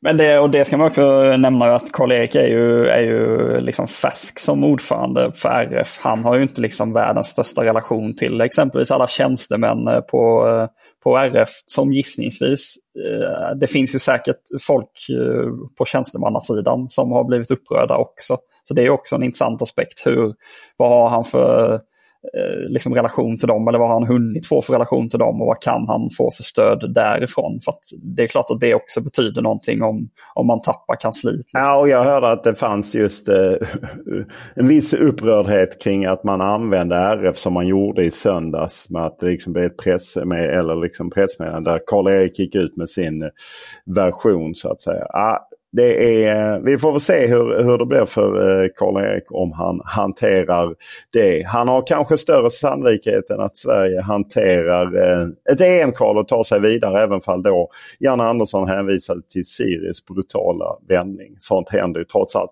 men 0.02 0.18
det, 0.18 0.40
och 0.40 0.50
det 0.50 0.66
ska 0.66 0.78
man 0.78 0.88
också 0.88 1.38
nämna 1.38 1.76
att 1.76 1.92
Karl-Erik 1.92 2.36
är 2.36 2.48
ju, 2.48 2.86
är 2.88 3.02
ju 3.02 3.60
liksom 3.62 3.88
färsk 3.88 4.40
som 4.40 4.64
ordförande 4.64 5.32
för 5.36 5.50
RF. 5.50 6.00
Han 6.02 6.24
har 6.24 6.36
ju 6.36 6.42
inte 6.42 6.62
liksom 6.62 6.94
världens 6.94 7.28
största 7.28 7.64
relation 7.64 8.16
till 8.16 8.42
exempelvis 8.42 8.92
alla 8.92 9.08
tjänstemän 9.08 9.88
eh, 9.88 10.00
på, 10.00 10.48
eh, 10.48 10.68
på 11.04 11.18
RF 11.18 11.50
som 11.66 11.94
gissningsvis. 11.94 12.76
Eh, 13.06 13.56
det 13.56 13.68
finns 13.68 13.96
ju 13.96 14.00
säkert 14.00 14.42
folk 14.62 14.90
på 15.78 15.86
tjänstemannasidan 15.86 16.90
som 16.90 17.12
har 17.12 17.24
blivit 17.24 17.52
upprörda 17.52 17.96
också. 17.98 18.38
Så 18.64 18.74
det 18.74 18.82
är 18.82 18.90
också 18.90 19.16
en 19.16 19.24
intressant 19.24 19.62
aspekt. 19.62 20.06
Hur, 20.06 20.34
vad 20.78 20.90
har 20.90 21.10
han 21.10 21.24
för 21.24 21.82
Eh, 22.24 22.70
liksom 22.70 22.96
relation 22.96 23.38
till 23.38 23.48
dem 23.48 23.68
eller 23.68 23.80
vad 23.80 23.88
har 23.88 24.00
han 24.00 24.08
hunnit 24.08 24.48
få 24.48 24.62
för 24.62 24.74
relation 24.74 25.10
till 25.10 25.20
dem 25.20 25.42
och 25.42 25.48
vad 25.48 25.62
kan 25.62 25.88
han 25.88 26.10
få 26.18 26.32
för 26.32 26.44
stöd 26.44 26.94
därifrån. 26.94 27.60
För 27.66 27.74
det 28.16 28.24
är 28.24 28.28
klart 28.28 28.46
att 28.50 28.60
det 28.60 28.76
också 28.76 29.02
betyder 29.02 29.42
någonting 29.42 29.82
om, 29.82 30.10
om 30.34 30.48
man 30.48 30.62
tappar 30.62 30.96
kansliet. 30.96 31.36
Liksom. 31.36 31.60
Ja, 31.60 31.80
och 31.80 31.90
jag 31.90 32.04
hörde 32.04 32.32
att 32.32 32.44
det 32.44 32.56
fanns 32.56 32.96
just 32.96 33.30
eh, 33.30 33.36
en 34.56 34.68
viss 34.68 34.94
upprördhet 34.94 35.82
kring 35.82 36.06
att 36.06 36.24
man 36.24 36.42
använde 36.42 36.96
RF 36.96 37.38
som 37.38 37.54
man 37.54 37.68
gjorde 37.68 38.06
i 38.06 38.12
söndags 38.12 38.90
med 38.90 39.06
att 39.06 39.20
det 39.20 39.26
liksom 39.26 39.54
blev 39.54 39.66
ett 39.66 39.78
press 39.78 40.18
eller 40.18 40.82
liksom 40.82 41.10
pressmeddelande 41.10 41.72
där 41.72 41.80
Karl-Erik 41.88 42.40
gick 42.40 42.56
ut 42.56 42.78
med 42.78 42.90
sin 42.90 43.22
eh, 43.22 43.30
version 43.86 44.56
så 44.56 44.72
att 44.72 44.82
säga. 44.82 45.06
Ah, 45.06 45.40
det 45.74 46.26
är, 46.26 46.54
eh, 46.54 46.60
vi 46.60 46.78
får 46.78 46.92
väl 46.92 47.02
se 47.02 47.28
hur, 47.28 47.64
hur 47.64 47.78
det 47.78 47.86
blir 47.86 48.06
för 48.06 48.64
eh, 48.64 48.70
Karl-Erik 48.76 49.24
om 49.32 49.52
han 49.52 49.82
hanterar 49.86 50.76
det. 51.14 51.44
Han 51.48 51.68
har 51.68 51.88
kanske 51.88 52.18
större 52.18 52.50
sannolikhet 52.50 53.30
än 53.30 53.40
att 53.40 53.58
Sverige 53.58 54.02
hanterar 54.02 54.96
eh, 54.96 55.28
ett 55.52 55.62
EM-kval 55.62 56.18
och 56.18 56.28
tar 56.28 56.44
sig 56.44 56.60
vidare 56.60 57.04
även 57.04 57.22
fall 57.22 57.44
då 57.44 57.70
Janne 58.00 58.24
Andersson 58.24 58.68
hänvisade 58.68 59.22
till 59.22 59.46
Siris 59.46 60.06
brutala 60.06 60.66
vändning. 60.88 61.36
Sånt 61.40 61.70
händer 61.70 62.00
ju 62.00 62.06
trots 62.06 62.36
allt. 62.36 62.52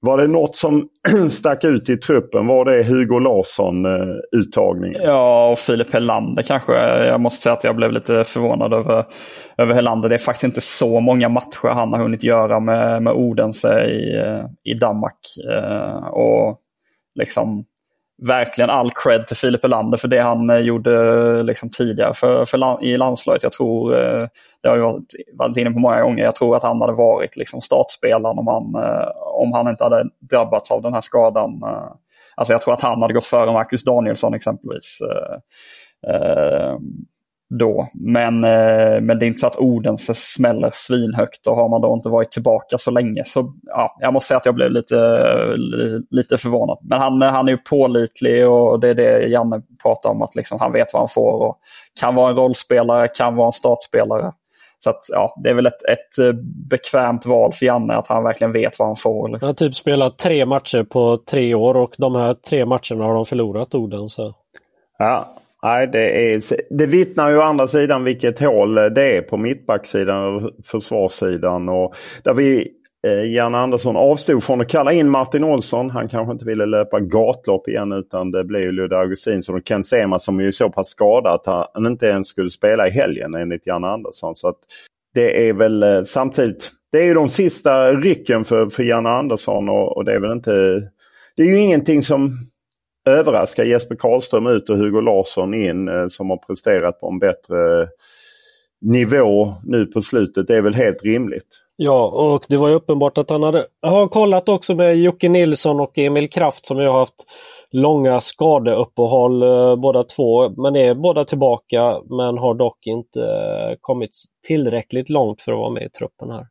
Var 0.00 0.18
det 0.18 0.26
något 0.26 0.56
som 0.56 0.88
stack 1.30 1.64
ut 1.64 1.90
i 1.90 1.96
truppen? 1.96 2.46
Var 2.46 2.64
det 2.64 2.84
Hugo 2.84 3.18
Larsson-uttagningen? 3.18 5.02
Ja, 5.02 5.50
och 5.50 5.58
Filip 5.58 5.92
Helander 5.92 6.42
kanske. 6.42 6.72
Jag 7.06 7.20
måste 7.20 7.42
säga 7.42 7.52
att 7.52 7.64
jag 7.64 7.76
blev 7.76 7.92
lite 7.92 8.24
förvånad 8.24 8.74
över, 8.74 9.04
över 9.58 9.74
Helander. 9.74 10.08
Det 10.08 10.14
är 10.14 10.18
faktiskt 10.18 10.44
inte 10.44 10.60
så 10.60 11.00
många 11.00 11.28
matcher 11.28 11.68
han 11.68 11.92
har 11.92 12.00
hunnit 12.02 12.24
göra 12.24 12.60
med, 12.60 13.02
med 13.02 13.12
Odense 13.12 13.84
i, 13.84 14.16
eh, 14.16 14.44
i 14.64 14.74
Danmark. 14.74 15.18
Eh, 15.50 16.06
och 16.06 16.58
liksom 17.14 17.64
verkligen 18.22 18.70
all 18.70 18.90
cred 18.90 19.26
till 19.26 19.36
Filip 19.36 19.62
Helander 19.62 19.98
för 19.98 20.08
det 20.08 20.20
han 20.20 20.50
eh, 20.50 20.58
gjorde 20.58 20.94
eh, 21.38 21.44
liksom 21.44 21.70
tidigare 21.70 22.14
för, 22.14 22.44
för, 22.44 22.84
i 22.84 22.96
landslaget. 22.96 23.42
Jag 23.42 23.52
tror, 23.52 23.94
eh, 23.94 24.26
det 24.62 24.68
har 24.68 24.76
jag 24.76 24.92
varit, 24.92 25.14
varit 25.32 25.56
inne 25.56 25.70
på 25.70 25.78
många 25.78 26.02
gånger, 26.02 26.24
jag 26.24 26.34
tror 26.34 26.56
att 26.56 26.62
han 26.62 26.80
hade 26.80 26.92
varit 26.92 27.36
liksom 27.36 27.60
startspelaren 27.60 28.38
om 28.38 28.46
han, 28.46 28.84
eh, 28.84 29.08
om 29.16 29.52
han 29.52 29.68
inte 29.68 29.84
hade 29.84 30.04
drabbats 30.30 30.70
av 30.70 30.82
den 30.82 30.94
här 30.94 31.00
skadan. 31.00 31.62
Eh. 31.62 31.92
Alltså 32.34 32.54
jag 32.54 32.62
tror 32.62 32.74
att 32.74 32.82
han 32.82 33.02
hade 33.02 33.14
gått 33.14 33.24
före 33.24 33.52
Marcus 33.52 33.84
Danielsson 33.84 34.34
exempelvis 34.34 34.98
eh, 36.06 36.76
då. 37.50 37.88
Men, 37.94 38.44
eh, 38.44 39.00
men 39.00 39.18
det 39.18 39.24
är 39.24 39.26
inte 39.26 39.40
så 39.40 39.46
att 39.46 39.58
Odense 39.58 40.14
smäller 40.14 40.70
svinhögt 40.72 41.46
och 41.46 41.56
har 41.56 41.68
man 41.68 41.80
då 41.80 41.92
inte 41.94 42.08
varit 42.08 42.30
tillbaka 42.30 42.78
så 42.78 42.90
länge 42.90 43.24
så 43.24 43.54
ja, 43.66 43.96
jag 44.00 44.12
måste 44.12 44.28
säga 44.28 44.38
att 44.38 44.46
jag 44.46 44.54
blev 44.54 44.70
lite, 44.70 45.26
lite 46.10 46.38
förvånad. 46.38 46.78
Men 46.82 46.98
han, 46.98 47.22
han 47.22 47.48
är 47.48 47.52
ju 47.52 47.58
pålitlig 47.58 48.48
och 48.48 48.80
det 48.80 48.88
är 48.88 48.94
det 48.94 49.28
Janne 49.28 49.62
pratar 49.82 50.10
om 50.10 50.22
att 50.22 50.34
liksom 50.34 50.60
han 50.60 50.72
vet 50.72 50.92
vad 50.92 51.00
han 51.00 51.08
får 51.08 51.48
och 51.48 51.58
kan 52.00 52.14
vara 52.14 52.30
en 52.30 52.36
rollspelare, 52.36 53.08
kan 53.08 53.36
vara 53.36 53.46
en 53.46 53.52
startspelare. 53.52 54.32
Så 54.84 54.90
att, 54.90 55.00
ja, 55.12 55.34
det 55.42 55.50
är 55.50 55.54
väl 55.54 55.66
ett, 55.66 55.84
ett 55.88 56.18
eh, 56.26 56.32
bekvämt 56.70 57.26
val 57.26 57.52
för 57.52 57.66
Janne 57.66 57.94
att 57.94 58.06
han 58.06 58.24
verkligen 58.24 58.52
vet 58.52 58.78
vad 58.78 58.88
han 58.88 58.96
får. 58.96 59.28
Liksom. 59.28 59.46
Han 59.46 59.50
har 59.50 59.54
typ 59.54 59.74
spelat 59.74 60.18
tre 60.18 60.46
matcher 60.46 60.82
på 60.82 61.18
tre 61.30 61.54
år 61.54 61.76
och 61.76 61.94
de 61.98 62.14
här 62.14 62.34
tre 62.34 62.66
matcherna 62.66 63.04
har 63.04 63.14
de 63.14 63.24
förlorat 63.24 63.74
Odense. 63.74 64.32
Ja, 64.98 65.28
Nej, 65.62 65.86
det, 65.86 66.32
är, 66.32 66.40
det 66.78 66.86
vittnar 66.86 67.30
ju 67.30 67.38
å 67.38 67.42
andra 67.42 67.66
sidan 67.66 68.04
vilket 68.04 68.40
hål 68.40 68.78
eh, 68.78 68.84
det 68.84 69.16
är 69.16 69.22
på 69.22 69.36
mittbacksidan 69.36 70.34
och 70.34 70.50
försvarssidan. 70.64 71.68
Och 71.68 71.94
där 72.22 72.34
vi, 72.34 72.68
eh, 73.06 73.32
Janne 73.32 73.58
Andersson 73.58 73.96
avstod 73.96 74.44
från 74.44 74.60
att 74.60 74.68
kalla 74.68 74.92
in 74.92 75.10
Martin 75.10 75.44
Olsson. 75.44 75.90
Han 75.90 76.08
kanske 76.08 76.32
inte 76.32 76.44
ville 76.44 76.66
löpa 76.66 77.00
gatlopp 77.00 77.68
igen 77.68 77.92
utan 77.92 78.30
det 78.30 78.44
blev 78.44 78.72
Ludde 78.72 78.98
Augustinsson 78.98 79.56
och 79.56 79.64
Ken 79.64 79.84
Sema 79.84 80.18
som 80.18 80.40
är 80.40 80.50
så 80.50 80.70
pass 80.70 80.88
skadad 80.88 81.34
att 81.34 81.70
han 81.74 81.86
inte 81.86 82.06
ens 82.06 82.28
skulle 82.28 82.50
spela 82.50 82.88
i 82.88 82.90
helgen 82.90 83.34
enligt 83.34 83.66
Janne 83.66 83.86
Andersson. 83.86 84.36
Så 84.36 84.48
att 84.48 84.58
det 85.14 85.48
är 85.48 85.52
väl 85.52 85.82
eh, 85.82 86.02
samtidigt, 86.02 86.70
det 86.92 86.98
är 86.98 87.04
ju 87.04 87.14
de 87.14 87.30
sista 87.30 87.92
rycken 87.92 88.44
för, 88.44 88.66
för 88.66 88.82
Janne 88.82 89.10
Andersson 89.10 89.68
och, 89.68 89.96
och 89.96 90.04
det 90.04 90.14
är 90.14 90.20
väl 90.20 90.32
inte... 90.32 90.82
Det 91.36 91.42
är 91.42 91.46
ju 91.46 91.58
ingenting 91.58 92.02
som 92.02 92.30
överraska 93.08 93.64
Jesper 93.64 93.94
Karlström 93.94 94.46
ut 94.46 94.70
och 94.70 94.76
Hugo 94.76 95.00
Larsson 95.00 95.54
in 95.54 95.88
eh, 95.88 96.06
som 96.08 96.30
har 96.30 96.36
presterat 96.36 97.00
på 97.00 97.08
en 97.08 97.18
bättre 97.18 97.82
eh, 97.82 97.88
nivå 98.80 99.54
nu 99.64 99.86
på 99.86 100.02
slutet. 100.02 100.46
Det 100.46 100.56
är 100.56 100.62
väl 100.62 100.74
helt 100.74 101.04
rimligt. 101.04 101.48
Ja, 101.76 102.06
och 102.06 102.44
det 102.48 102.56
var 102.56 102.68
ju 102.68 102.74
uppenbart 102.74 103.18
att 103.18 103.30
han 103.30 103.42
hade 103.42 103.66
har 103.82 104.08
kollat 104.08 104.48
också 104.48 104.74
med 104.74 104.96
Jocke 104.96 105.28
Nilsson 105.28 105.80
och 105.80 105.98
Emil 105.98 106.30
Kraft 106.30 106.66
som 106.66 106.78
ju 106.78 106.86
har 106.86 106.98
haft 106.98 107.24
långa 107.70 108.20
skadeuppehåll 108.20 109.42
eh, 109.42 109.76
båda 109.76 110.04
två. 110.04 110.48
Men 110.48 110.76
är 110.76 110.94
båda 110.94 111.24
tillbaka 111.24 112.00
men 112.04 112.38
har 112.38 112.54
dock 112.54 112.86
inte 112.86 113.20
eh, 113.20 113.76
kommit 113.80 114.10
tillräckligt 114.46 115.10
långt 115.10 115.40
för 115.40 115.52
att 115.52 115.58
vara 115.58 115.70
med 115.70 115.82
i 115.82 115.90
truppen 115.90 116.30
här. 116.30 116.46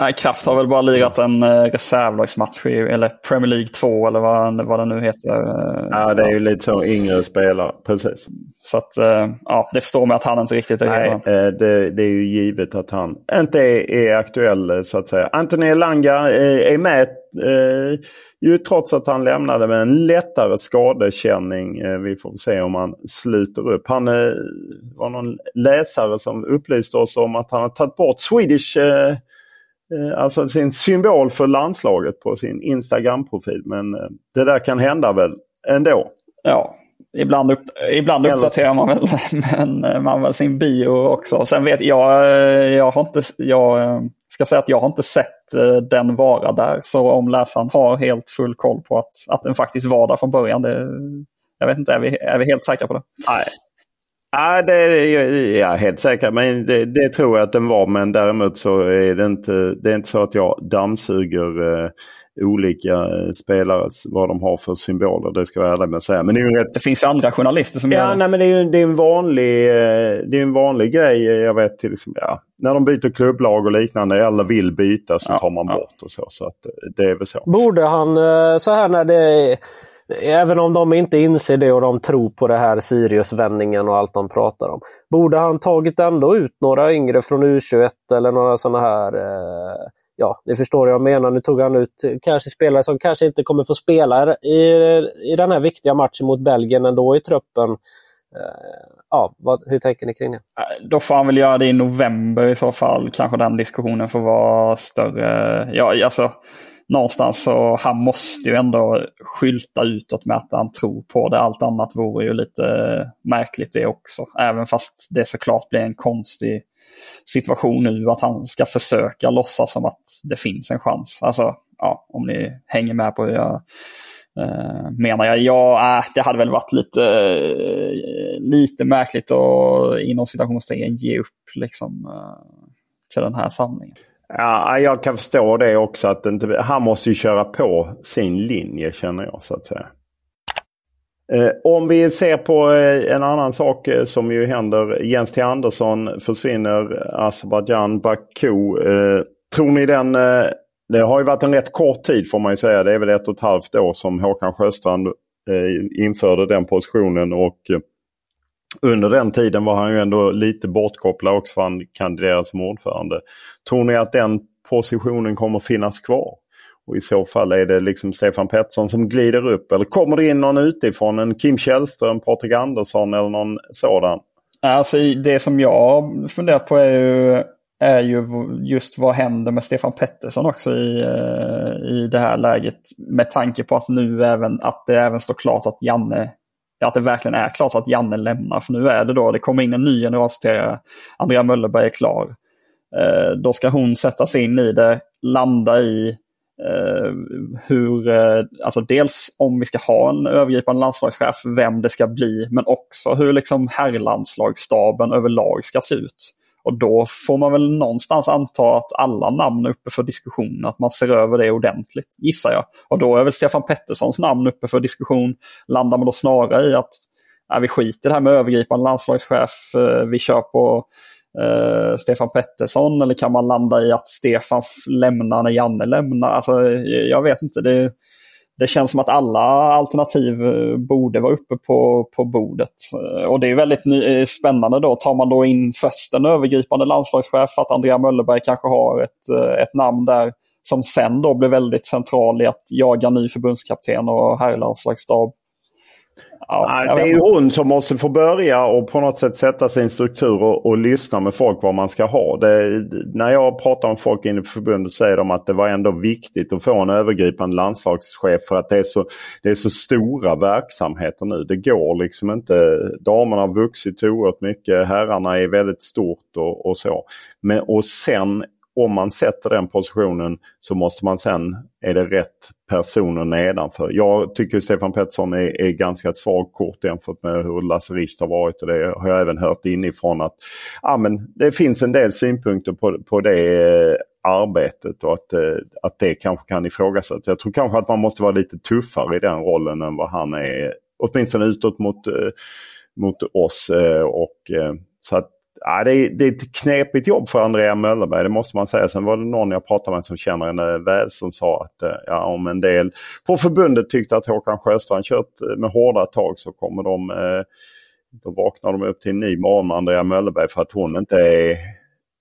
Nej, 0.00 0.12
Kraft 0.12 0.46
har 0.46 0.56
väl 0.56 0.68
bara 0.68 0.82
lirat 0.82 1.18
en 1.18 1.42
eh, 1.42 1.62
reservlagsmatch, 1.62 2.66
eller 2.66 3.08
Premier 3.08 3.46
League 3.46 3.68
2 3.68 4.06
eller 4.06 4.20
vad, 4.20 4.66
vad 4.66 4.80
det 4.80 4.84
nu 4.84 5.00
heter. 5.00 5.28
Ja, 5.90 6.14
det 6.14 6.22
är 6.22 6.30
ju 6.30 6.38
lite 6.38 6.64
så 6.64 6.84
yngre 6.84 7.22
spelare, 7.22 7.72
precis. 7.86 8.26
Så 8.62 8.76
att, 8.76 8.96
eh, 8.96 9.30
ja, 9.44 9.70
det 9.72 9.80
förstår 9.80 10.06
mig 10.06 10.14
att 10.14 10.24
han 10.24 10.38
inte 10.38 10.54
riktigt 10.54 10.82
är 10.82 10.86
Nej. 10.86 11.08
Eh, 11.10 11.52
det, 11.52 11.90
det, 11.90 12.02
är 12.02 12.10
ju 12.10 12.26
givet 12.26 12.74
att 12.74 12.90
han 12.90 13.16
inte 13.38 13.60
är, 13.60 13.90
är 13.90 14.16
aktuell 14.16 14.84
så 14.84 14.98
att 14.98 15.08
säga. 15.08 15.28
Anthony 15.32 15.66
Elanga 15.66 16.14
är 16.30 16.78
med 16.78 17.08
ju 18.40 18.58
trots 18.58 18.92
att 18.92 19.06
han 19.06 19.24
lämnade 19.24 19.66
med 19.66 19.82
en 19.82 20.06
lättare 20.06 20.58
skadekänning. 20.58 22.02
Vi 22.02 22.16
får 22.16 22.36
se 22.36 22.60
om 22.60 22.74
han 22.74 22.94
sluter 23.08 23.70
upp. 23.70 23.82
Han 23.88 24.04
var 24.96 25.10
någon 25.10 25.38
läsare 25.54 26.18
som 26.18 26.44
upplyste 26.44 26.96
oss 26.96 27.16
om 27.16 27.36
att 27.36 27.50
han 27.50 27.62
har 27.62 27.68
tagit 27.68 27.96
bort 27.96 28.20
Swedish 28.20 28.76
Eh, 28.76 29.16
alltså 30.16 30.48
sin 30.48 30.72
symbol 30.72 31.30
för 31.30 31.46
landslaget 31.46 32.20
på 32.20 32.36
sin 32.36 32.62
Instagram-profil. 32.62 33.62
Men 33.64 33.94
eh, 33.94 34.00
det 34.34 34.44
där 34.44 34.64
kan 34.64 34.78
hända 34.78 35.12
väl 35.12 35.32
ändå. 35.68 36.10
Ja, 36.42 36.74
ibland, 37.18 37.52
upp, 37.52 37.62
ibland 37.92 38.26
uppdaterar 38.26 38.74
man 38.74 38.88
väl 38.88 39.08
men 39.56 39.84
eh, 39.84 40.00
man 40.00 40.22
väl 40.22 40.34
sin 40.34 40.58
bio 40.58 40.88
också. 40.88 41.44
Sen 41.44 41.64
vet 41.64 41.80
jag, 41.80 42.30
jag 42.72 42.90
har 42.90 43.00
inte, 43.02 43.22
jag 43.36 44.02
ska 44.28 44.44
säga 44.44 44.58
att 44.58 44.68
jag 44.68 44.80
har 44.80 44.86
inte 44.86 45.02
sett 45.02 45.28
den 45.90 46.16
vara 46.16 46.52
där. 46.52 46.80
Så 46.84 47.10
om 47.10 47.28
läsaren 47.28 47.70
har 47.72 47.96
helt 47.96 48.30
full 48.30 48.54
koll 48.54 48.82
på 48.82 48.98
att, 48.98 49.10
att 49.28 49.42
den 49.42 49.54
faktiskt 49.54 49.86
var 49.86 50.08
där 50.08 50.16
från 50.16 50.30
början. 50.30 50.62
Det, 50.62 50.88
jag 51.58 51.66
vet 51.66 51.78
inte, 51.78 51.92
är 51.92 51.98
vi, 51.98 52.16
är 52.16 52.38
vi 52.38 52.44
helt 52.44 52.64
säkra 52.64 52.86
på 52.86 52.94
det? 52.94 53.02
Nej, 53.28 53.44
Ja, 54.36 54.62
det 54.62 54.74
är 54.74 55.60
jag 55.60 55.76
helt 55.76 56.00
säker 56.00 56.30
men 56.30 56.66
det, 56.66 56.84
det, 56.84 57.08
tror 57.08 57.38
jag 57.38 57.44
att 57.44 57.52
den 57.52 57.68
var. 57.68 57.86
Men 57.86 58.12
däremot 58.12 58.58
så 58.58 58.80
är 58.80 59.14
det 59.14 59.26
inte, 59.26 59.52
det 59.52 59.90
är 59.90 59.94
inte 59.94 60.08
så 60.08 60.22
att 60.22 60.34
jag 60.34 60.58
dammsuger 60.70 61.84
eh, 61.84 61.90
olika 62.40 62.92
eh, 62.92 63.30
spelare, 63.42 63.88
vad 64.10 64.28
de 64.28 64.42
har 64.42 64.56
för 64.56 64.74
symboler. 64.74 65.40
Det 65.40 65.46
ska 65.46 65.60
jag 65.60 65.64
vara 65.64 65.76
ärlig 65.76 65.88
med 65.88 65.96
att 65.96 66.02
säga. 66.02 66.22
Men 66.22 66.34
det, 66.34 66.40
är 66.40 66.58
rätt... 66.58 66.74
det 66.74 66.80
finns 66.80 67.02
ju 67.02 67.06
andra 67.06 67.32
journalister 67.32 67.80
som 67.80 67.92
ja, 67.92 67.98
gör 67.98 68.08
det. 68.08 68.16
Nej, 68.16 68.28
men 68.28 68.40
det 68.40 68.46
är 68.46 68.62
ju 68.62 68.70
det 68.70 68.78
är 68.78 68.82
en, 68.82 68.94
vanlig, 68.94 69.68
eh, 69.68 70.18
det 70.26 70.38
är 70.38 70.42
en 70.42 70.52
vanlig 70.52 70.92
grej. 70.92 71.24
Jag 71.24 71.54
vet 71.54 71.78
till 71.78 71.92
exempel, 71.92 72.22
ja, 72.26 72.42
när 72.58 72.74
de 72.74 72.84
byter 72.84 73.10
klubblag 73.14 73.66
och 73.66 73.72
liknande. 73.72 74.26
Alla 74.26 74.42
vill 74.42 74.76
byta 74.76 75.18
så 75.18 75.32
ja, 75.32 75.38
tar 75.38 75.50
man 75.50 75.66
ja. 75.68 75.74
bort 75.74 76.02
och 76.02 76.10
så. 76.10 76.26
Så 76.28 76.46
att 76.46 76.66
eh, 76.66 76.72
det 76.96 77.02
är 77.02 77.14
väl 77.14 77.26
så. 77.26 77.42
Borde 77.46 77.82
han 77.82 78.16
så 78.60 78.70
här 78.70 78.88
när 78.88 79.04
det 79.04 79.56
Även 80.20 80.58
om 80.58 80.72
de 80.72 80.92
inte 80.92 81.16
inser 81.16 81.56
det 81.56 81.72
och 81.72 81.80
de 81.80 82.00
tror 82.00 82.30
på 82.30 82.46
det 82.46 82.58
här 82.58 82.80
Sirius-vändningen 82.80 83.88
och 83.88 83.96
allt 83.96 84.14
de 84.14 84.28
pratar 84.28 84.68
om. 84.68 84.80
Borde 85.10 85.38
han 85.38 85.58
tagit 85.58 86.00
ändå 86.00 86.36
ut 86.36 86.56
några 86.60 86.92
yngre 86.92 87.22
från 87.22 87.44
U21 87.44 87.90
eller 88.16 88.32
några 88.32 88.56
sådana 88.56 88.80
här 88.80 89.16
eh, 89.16 89.76
ja, 90.16 90.42
ni 90.44 90.54
förstår 90.54 90.86
vad 90.86 90.94
jag 90.94 91.00
menar. 91.00 91.30
Nu 91.30 91.40
tog 91.40 91.60
han 91.60 91.76
ut 91.76 91.94
kanske 92.22 92.50
spelare 92.50 92.82
som 92.82 92.98
kanske 92.98 93.26
inte 93.26 93.42
kommer 93.42 93.64
få 93.64 93.74
spela 93.74 94.34
i, 94.34 94.58
i 95.32 95.36
den 95.36 95.52
här 95.52 95.60
viktiga 95.60 95.94
matchen 95.94 96.26
mot 96.26 96.40
Belgien 96.40 96.86
ändå 96.86 97.16
i 97.16 97.20
truppen. 97.20 97.70
Eh, 98.36 98.96
ja, 99.10 99.34
vad, 99.38 99.62
hur 99.66 99.78
tänker 99.78 100.06
ni 100.06 100.14
kring 100.14 100.30
det? 100.32 100.36
Eh, 100.36 100.88
då 100.88 101.00
får 101.00 101.14
han 101.14 101.26
väl 101.26 101.36
göra 101.36 101.58
det 101.58 101.66
i 101.66 101.72
november 101.72 102.48
i 102.48 102.56
så 102.56 102.72
fall. 102.72 103.10
Kanske 103.12 103.36
den 103.36 103.56
diskussionen 103.56 104.08
får 104.08 104.20
vara 104.20 104.76
större. 104.76 105.70
Ja, 105.72 106.04
alltså, 106.04 106.32
någonstans 106.92 107.42
så 107.42 107.76
han 107.80 107.96
måste 107.96 108.48
ju 108.48 108.56
ändå 108.56 109.06
skylta 109.20 109.82
utåt 109.82 110.24
med 110.24 110.36
att 110.36 110.48
han 110.52 110.72
tror 110.72 111.02
på 111.02 111.28
det. 111.28 111.38
Allt 111.38 111.62
annat 111.62 111.96
vore 111.96 112.24
ju 112.24 112.32
lite 112.32 112.64
eh, 112.64 113.06
märkligt 113.30 113.72
det 113.72 113.86
också. 113.86 114.26
Även 114.38 114.66
fast 114.66 115.08
det 115.10 115.28
såklart 115.28 115.68
blir 115.70 115.80
en 115.80 115.94
konstig 115.94 116.62
situation 117.24 117.82
nu 117.82 118.10
att 118.10 118.20
han 118.20 118.46
ska 118.46 118.66
försöka 118.66 119.30
låtsas 119.30 119.72
som 119.72 119.84
att 119.84 120.02
det 120.24 120.36
finns 120.36 120.70
en 120.70 120.78
chans. 120.78 121.18
Alltså, 121.22 121.54
ja, 121.78 122.06
om 122.08 122.26
ni 122.26 122.60
hänger 122.66 122.94
med 122.94 123.16
på 123.16 123.24
hur 123.24 123.32
jag 123.32 123.62
eh, 124.40 124.90
menar. 124.98 125.24
Jag, 125.24 125.38
ja, 125.38 125.98
äh, 125.98 126.04
det 126.14 126.20
hade 126.20 126.38
väl 126.38 126.50
varit 126.50 126.72
lite, 126.72 127.02
eh, 127.02 128.40
lite 128.40 128.84
märkligt 128.84 129.30
att 129.30 130.00
inom 130.00 130.26
citationstecken 130.26 130.96
ge 130.96 131.18
upp 131.18 131.26
liksom, 131.54 132.06
eh, 132.06 132.62
till 133.14 133.22
den 133.22 133.34
här 133.34 133.48
samlingen. 133.48 133.96
Ja, 134.36 134.78
jag 134.78 135.02
kan 135.02 135.16
förstå 135.16 135.56
det 135.56 135.76
också. 135.76 136.08
att 136.08 136.26
inte, 136.26 136.60
Han 136.60 136.82
måste 136.82 137.08
ju 137.08 137.14
köra 137.14 137.44
på 137.44 137.88
sin 138.02 138.38
linje 138.38 138.92
känner 138.92 139.24
jag 139.24 139.42
så 139.42 139.54
att 139.54 139.66
säga. 139.66 139.86
Eh, 141.32 141.50
om 141.64 141.88
vi 141.88 142.10
ser 142.10 142.36
på 142.36 142.72
eh, 142.72 143.14
en 143.14 143.22
annan 143.22 143.52
sak 143.52 143.88
eh, 143.88 144.04
som 144.04 144.32
ju 144.32 144.46
händer. 144.46 145.02
Jens 145.02 145.32
T 145.32 145.40
Andersson 145.40 146.20
försvinner. 146.20 147.06
Azerbajdzjan, 147.26 147.98
Baku. 147.98 148.48
Eh, 148.48 149.22
tror 149.56 149.70
ni 149.70 149.86
den... 149.86 150.14
Eh, 150.14 150.44
det 150.88 151.00
har 151.00 151.20
ju 151.20 151.24
varit 151.24 151.42
en 151.42 151.54
rätt 151.54 151.72
kort 151.72 152.02
tid 152.02 152.30
får 152.30 152.38
man 152.38 152.52
ju 152.52 152.56
säga. 152.56 152.82
Det 152.82 152.94
är 152.94 152.98
väl 152.98 153.08
ett 153.08 153.28
och 153.28 153.34
ett 153.34 153.40
halvt 153.40 153.74
år 153.74 153.92
som 153.92 154.20
Håkan 154.20 154.52
Sjöstrand 154.52 155.06
eh, 155.06 156.04
införde 156.04 156.46
den 156.46 156.64
positionen. 156.64 157.32
och 157.32 157.58
under 158.82 159.10
den 159.10 159.32
tiden 159.32 159.64
var 159.64 159.74
han 159.74 159.92
ju 159.92 160.00
ändå 160.00 160.30
lite 160.30 160.68
bortkopplad 160.68 161.36
också 161.36 161.54
för 161.54 161.62
han 161.62 161.86
kandiderade 161.92 162.44
som 162.44 162.60
ordförande. 162.60 163.20
Tror 163.70 163.84
ni 163.84 163.96
att 163.96 164.12
den 164.12 164.40
positionen 164.70 165.36
kommer 165.36 165.58
finnas 165.58 166.00
kvar? 166.00 166.34
Och 166.86 166.96
i 166.96 167.00
så 167.00 167.24
fall 167.24 167.52
är 167.52 167.66
det 167.66 167.80
liksom 167.80 168.12
Stefan 168.12 168.48
Pettersson 168.48 168.88
som 168.88 169.08
glider 169.08 169.48
upp 169.48 169.72
eller 169.72 169.84
kommer 169.84 170.16
det 170.16 170.28
in 170.28 170.40
någon 170.40 170.58
utifrån? 170.58 171.18
En 171.18 171.34
Kim 171.34 171.58
Källström, 171.58 172.20
Patrik 172.20 172.52
Andersson 172.52 173.14
eller 173.14 173.28
någon 173.28 173.58
sådan? 173.70 174.18
Alltså 174.62 174.96
det 174.98 175.38
som 175.38 175.60
jag 175.60 176.12
funderat 176.30 176.66
på 176.66 176.76
är 176.76 176.90
ju, 176.90 177.42
är 177.80 178.00
ju 178.00 178.26
just 178.62 178.98
vad 178.98 179.14
händer 179.14 179.52
med 179.52 179.64
Stefan 179.64 179.92
Pettersson 179.92 180.46
också 180.46 180.76
i, 180.76 181.00
eh, 181.00 181.90
i 181.90 182.08
det 182.12 182.18
här 182.18 182.36
läget. 182.36 182.80
Med 182.98 183.30
tanke 183.30 183.64
på 183.64 183.76
att 183.76 183.88
nu 183.88 184.24
även, 184.24 184.60
att 184.62 184.84
det 184.86 185.00
även 185.00 185.20
står 185.20 185.34
klart 185.34 185.66
att 185.66 185.78
Janne 185.80 186.30
att 186.86 186.94
det 186.94 187.00
verkligen 187.00 187.34
är 187.34 187.48
klart 187.48 187.74
att 187.74 187.88
Janne 187.88 188.16
lämnar. 188.16 188.60
För 188.60 188.72
nu 188.72 188.88
är 188.88 189.04
det 189.04 189.12
då, 189.12 189.32
det 189.32 189.38
kommer 189.38 189.62
in 189.62 189.72
en 189.72 189.84
ny 189.84 190.00
generalsekreterare. 190.00 190.78
Andrea 191.16 191.42
Möllerberg 191.42 191.86
är 191.86 191.90
klar. 191.90 192.34
Eh, 192.96 193.30
då 193.30 193.52
ska 193.52 193.68
hon 193.68 193.96
sätta 193.96 194.26
sig 194.26 194.44
in 194.44 194.58
i 194.58 194.72
det, 194.72 195.00
landa 195.22 195.80
i 195.80 196.18
Eh, 196.64 197.12
hur, 197.66 198.08
eh, 198.08 198.44
alltså 198.64 198.80
dels 198.80 199.36
om 199.38 199.58
vi 199.58 199.66
ska 199.66 199.78
ha 199.78 200.10
en 200.10 200.26
övergripande 200.26 200.80
landslagschef, 200.80 201.36
vem 201.56 201.82
det 201.82 201.88
ska 201.88 202.06
bli, 202.06 202.48
men 202.50 202.64
också 202.66 203.14
hur 203.14 203.32
liksom 203.32 203.68
herrlandslagsstaben 203.70 205.12
överlag 205.12 205.64
ska 205.64 205.80
se 205.80 205.94
ut. 205.94 206.30
Och 206.64 206.78
då 206.78 207.06
får 207.26 207.38
man 207.38 207.52
väl 207.52 207.78
någonstans 207.78 208.28
anta 208.28 208.76
att 208.76 208.92
alla 208.98 209.30
namn 209.30 209.66
är 209.66 209.70
uppe 209.70 209.90
för 209.90 210.02
diskussion, 210.02 210.64
att 210.64 210.78
man 210.78 210.90
ser 210.90 211.08
över 211.08 211.38
det 211.38 211.50
ordentligt, 211.50 212.16
gissar 212.18 212.52
jag. 212.52 212.64
Och 212.88 212.98
då 212.98 213.16
är 213.16 213.24
väl 213.24 213.32
Stefan 213.32 213.62
Petterssons 213.62 214.18
namn 214.18 214.46
uppe 214.46 214.68
för 214.68 214.80
diskussion. 214.80 215.34
Landar 215.68 215.98
man 215.98 216.06
då 216.06 216.12
snarare 216.12 216.66
i 216.66 216.74
att 216.74 216.90
ja, 217.48 217.58
vi 217.58 217.68
skiter 217.68 218.08
i 218.08 218.10
det 218.10 218.14
här 218.14 218.20
med 218.20 218.32
övergripande 218.32 218.84
landslagschef, 218.84 219.50
eh, 219.74 220.06
vi 220.06 220.18
kör 220.18 220.40
på 220.40 220.86
Uh, 221.40 221.96
Stefan 221.96 222.30
Pettersson 222.30 223.02
eller 223.02 223.14
kan 223.14 223.32
man 223.32 223.46
landa 223.46 223.82
i 223.82 223.92
att 223.92 224.06
Stefan 224.06 224.62
lämnar 224.90 225.42
när 225.42 225.50
Janne 225.50 225.86
lämnar? 225.86 226.28
Alltså, 226.28 226.62
jag 226.86 227.22
vet 227.22 227.42
inte. 227.42 227.60
Det, 227.60 227.92
det 228.58 228.66
känns 228.66 228.90
som 228.90 229.00
att 229.00 229.08
alla 229.08 229.40
alternativ 229.72 230.46
eh, 230.46 230.76
borde 230.76 231.20
vara 231.20 231.32
uppe 231.32 231.56
på, 231.56 232.08
på 232.16 232.24
bordet. 232.24 232.74
Eh, 232.94 233.24
och 233.24 233.40
det 233.40 233.50
är 233.50 233.54
väldigt 233.54 233.84
ny, 233.84 234.04
eh, 234.04 234.24
spännande 234.24 234.80
då. 234.80 234.96
Tar 234.96 235.14
man 235.14 235.28
då 235.28 235.44
in 235.44 235.72
först 235.72 236.14
en 236.14 236.26
övergripande 236.26 236.84
landslagschef 236.86 237.58
att 237.58 237.70
Andrea 237.70 237.98
Möllerberg 237.98 238.40
kanske 238.44 238.68
har 238.68 239.02
ett, 239.02 239.60
ett 239.62 239.74
namn 239.74 240.04
där 240.04 240.32
som 240.62 240.82
sen 240.82 241.22
då 241.22 241.34
blir 241.34 241.48
väldigt 241.48 241.86
central 241.86 242.42
i 242.42 242.46
att 242.46 242.62
jaga 242.70 243.10
ny 243.10 243.28
förbundskapten 243.28 244.08
och 244.08 244.38
herrlandslagsstab 244.38 245.32
Ja, 246.48 246.94
det 246.96 247.02
är 247.02 247.06
ju 247.06 247.18
hon 247.18 247.50
som 247.50 247.68
måste 247.68 247.96
få 247.96 248.08
börja 248.08 248.66
och 248.66 248.88
på 248.88 249.00
något 249.00 249.18
sätt 249.18 249.36
sätta 249.36 249.68
sin 249.68 249.90
struktur 249.90 250.42
och, 250.42 250.66
och 250.66 250.78
lyssna 250.78 251.20
med 251.20 251.34
folk 251.34 251.58
vad 251.62 251.74
man 251.74 251.88
ska 251.88 252.04
ha. 252.04 252.36
Det, 252.36 252.84
när 253.14 253.30
jag 253.30 253.62
pratar 253.62 253.88
om 253.88 253.96
folk 253.96 254.24
inne 254.24 254.40
på 254.40 254.48
förbundet 254.48 254.92
säger 254.92 255.16
de 255.16 255.30
att 255.30 255.46
det 255.46 255.52
var 255.52 255.68
ändå 255.68 255.90
viktigt 255.90 256.52
att 256.52 256.64
få 256.64 256.82
en 256.82 256.90
övergripande 256.90 257.56
landslagschef 257.56 258.40
för 258.48 258.56
att 258.56 258.68
det 258.68 258.78
är 258.78 258.82
så, 258.82 259.04
det 259.42 259.50
är 259.50 259.54
så 259.54 259.70
stora 259.70 260.36
verksamheter 260.36 261.26
nu. 261.26 261.44
Det 261.44 261.56
går 261.56 262.02
liksom 262.02 262.30
inte. 262.30 262.54
Damerna 263.00 263.42
har 263.42 263.54
vuxit 263.54 264.02
oerhört 264.02 264.40
mycket. 264.40 264.88
Herrarna 264.88 265.38
är 265.38 265.48
väldigt 265.48 265.82
stort 265.82 266.36
och, 266.36 266.66
och 266.66 266.76
så. 266.76 267.04
Men, 267.40 267.60
och 267.60 267.84
sen 267.84 268.44
om 268.76 268.92
man 268.92 269.10
sätter 269.10 269.50
den 269.50 269.68
positionen 269.68 270.38
så 270.60 270.74
måste 270.74 271.04
man 271.04 271.18
sen, 271.18 271.56
är 271.80 271.94
det 271.94 272.04
rätt 272.04 272.50
personer 272.70 273.24
nedanför. 273.24 273.90
Jag 273.92 274.34
tycker 274.34 274.60
Stefan 274.60 274.92
Pettersson 274.92 275.32
är, 275.32 275.60
är 275.60 275.70
ganska 275.70 276.12
svag 276.12 276.52
kort 276.52 276.84
jämfört 276.84 277.22
med 277.22 277.44
hur 277.44 277.68
Lasse 277.68 277.94
Rist 277.94 278.20
har 278.20 278.26
varit. 278.26 278.62
Och 278.62 278.68
det 278.68 278.94
har 278.96 279.08
jag 279.08 279.20
även 279.20 279.38
hört 279.38 279.64
inifrån 279.64 280.20
att 280.20 280.34
ja, 280.82 280.96
men 280.96 281.32
det 281.34 281.52
finns 281.52 281.82
en 281.82 281.92
del 281.92 282.12
synpunkter 282.12 282.72
på, 282.72 283.02
på 283.02 283.20
det 283.20 283.90
eh, 283.90 283.96
arbetet 284.28 285.04
och 285.04 285.12
att, 285.12 285.32
eh, 285.32 285.56
att 285.82 285.98
det 285.98 286.14
kanske 286.14 286.48
kan 286.48 286.66
ifrågasättas. 286.66 287.26
Jag 287.26 287.38
tror 287.38 287.52
kanske 287.52 287.78
att 287.78 287.88
man 287.88 287.98
måste 287.98 288.22
vara 288.22 288.32
lite 288.32 288.58
tuffare 288.58 289.16
i 289.16 289.20
den 289.20 289.38
rollen 289.38 289.82
än 289.82 289.96
vad 289.96 290.10
han 290.10 290.34
är. 290.34 290.74
Åtminstone 290.98 291.44
utåt 291.44 291.78
mot, 291.78 292.06
eh, 292.06 292.12
mot 292.96 293.16
oss. 293.34 293.70
och 294.06 294.50
så 295.00 295.16
att 295.16 295.30
ja, 295.64 295.84
det, 295.84 295.94
är, 295.94 296.10
det 296.10 296.24
är 296.24 296.32
ett 296.32 296.54
knepigt 296.54 297.08
jobb 297.08 297.28
för 297.28 297.40
Andrea 297.40 297.74
Möllerberg, 297.74 298.22
det 298.22 298.28
måste 298.28 298.56
man 298.56 298.66
säga. 298.66 298.88
Sen 298.88 299.04
var 299.04 299.16
det 299.16 299.24
någon 299.24 299.50
jag 299.50 299.66
pratade 299.66 299.96
med 299.96 300.06
som 300.06 300.16
känner 300.16 300.46
henne 300.46 300.78
väl 300.78 301.10
som 301.10 301.32
sa 301.32 301.64
att 301.64 301.82
eh, 301.82 301.98
ja, 302.06 302.24
om 302.24 302.46
en 302.46 302.60
del 302.60 302.92
på 303.26 303.36
förbundet 303.36 303.90
tyckte 303.90 304.16
att 304.16 304.26
Håkan 304.26 304.58
Sjöstrand 304.58 305.04
kört 305.04 305.40
eh, 305.50 305.56
med 305.56 305.70
hårda 305.70 306.06
tag 306.06 306.38
så 306.38 306.52
kommer 306.52 306.82
de 306.82 307.10
eh, 307.10 307.44
då 308.22 308.30
vaknar 308.30 308.72
de 308.72 308.82
upp 308.82 309.00
till 309.00 309.10
en 309.10 309.20
ny 309.20 309.36
morgon 309.36 309.66
med 309.66 309.76
Andrea 309.76 310.02
Möllerberg 310.02 310.48
för 310.48 310.62
att 310.62 310.72
hon 310.72 310.96
inte 310.96 311.16
är 311.16 311.58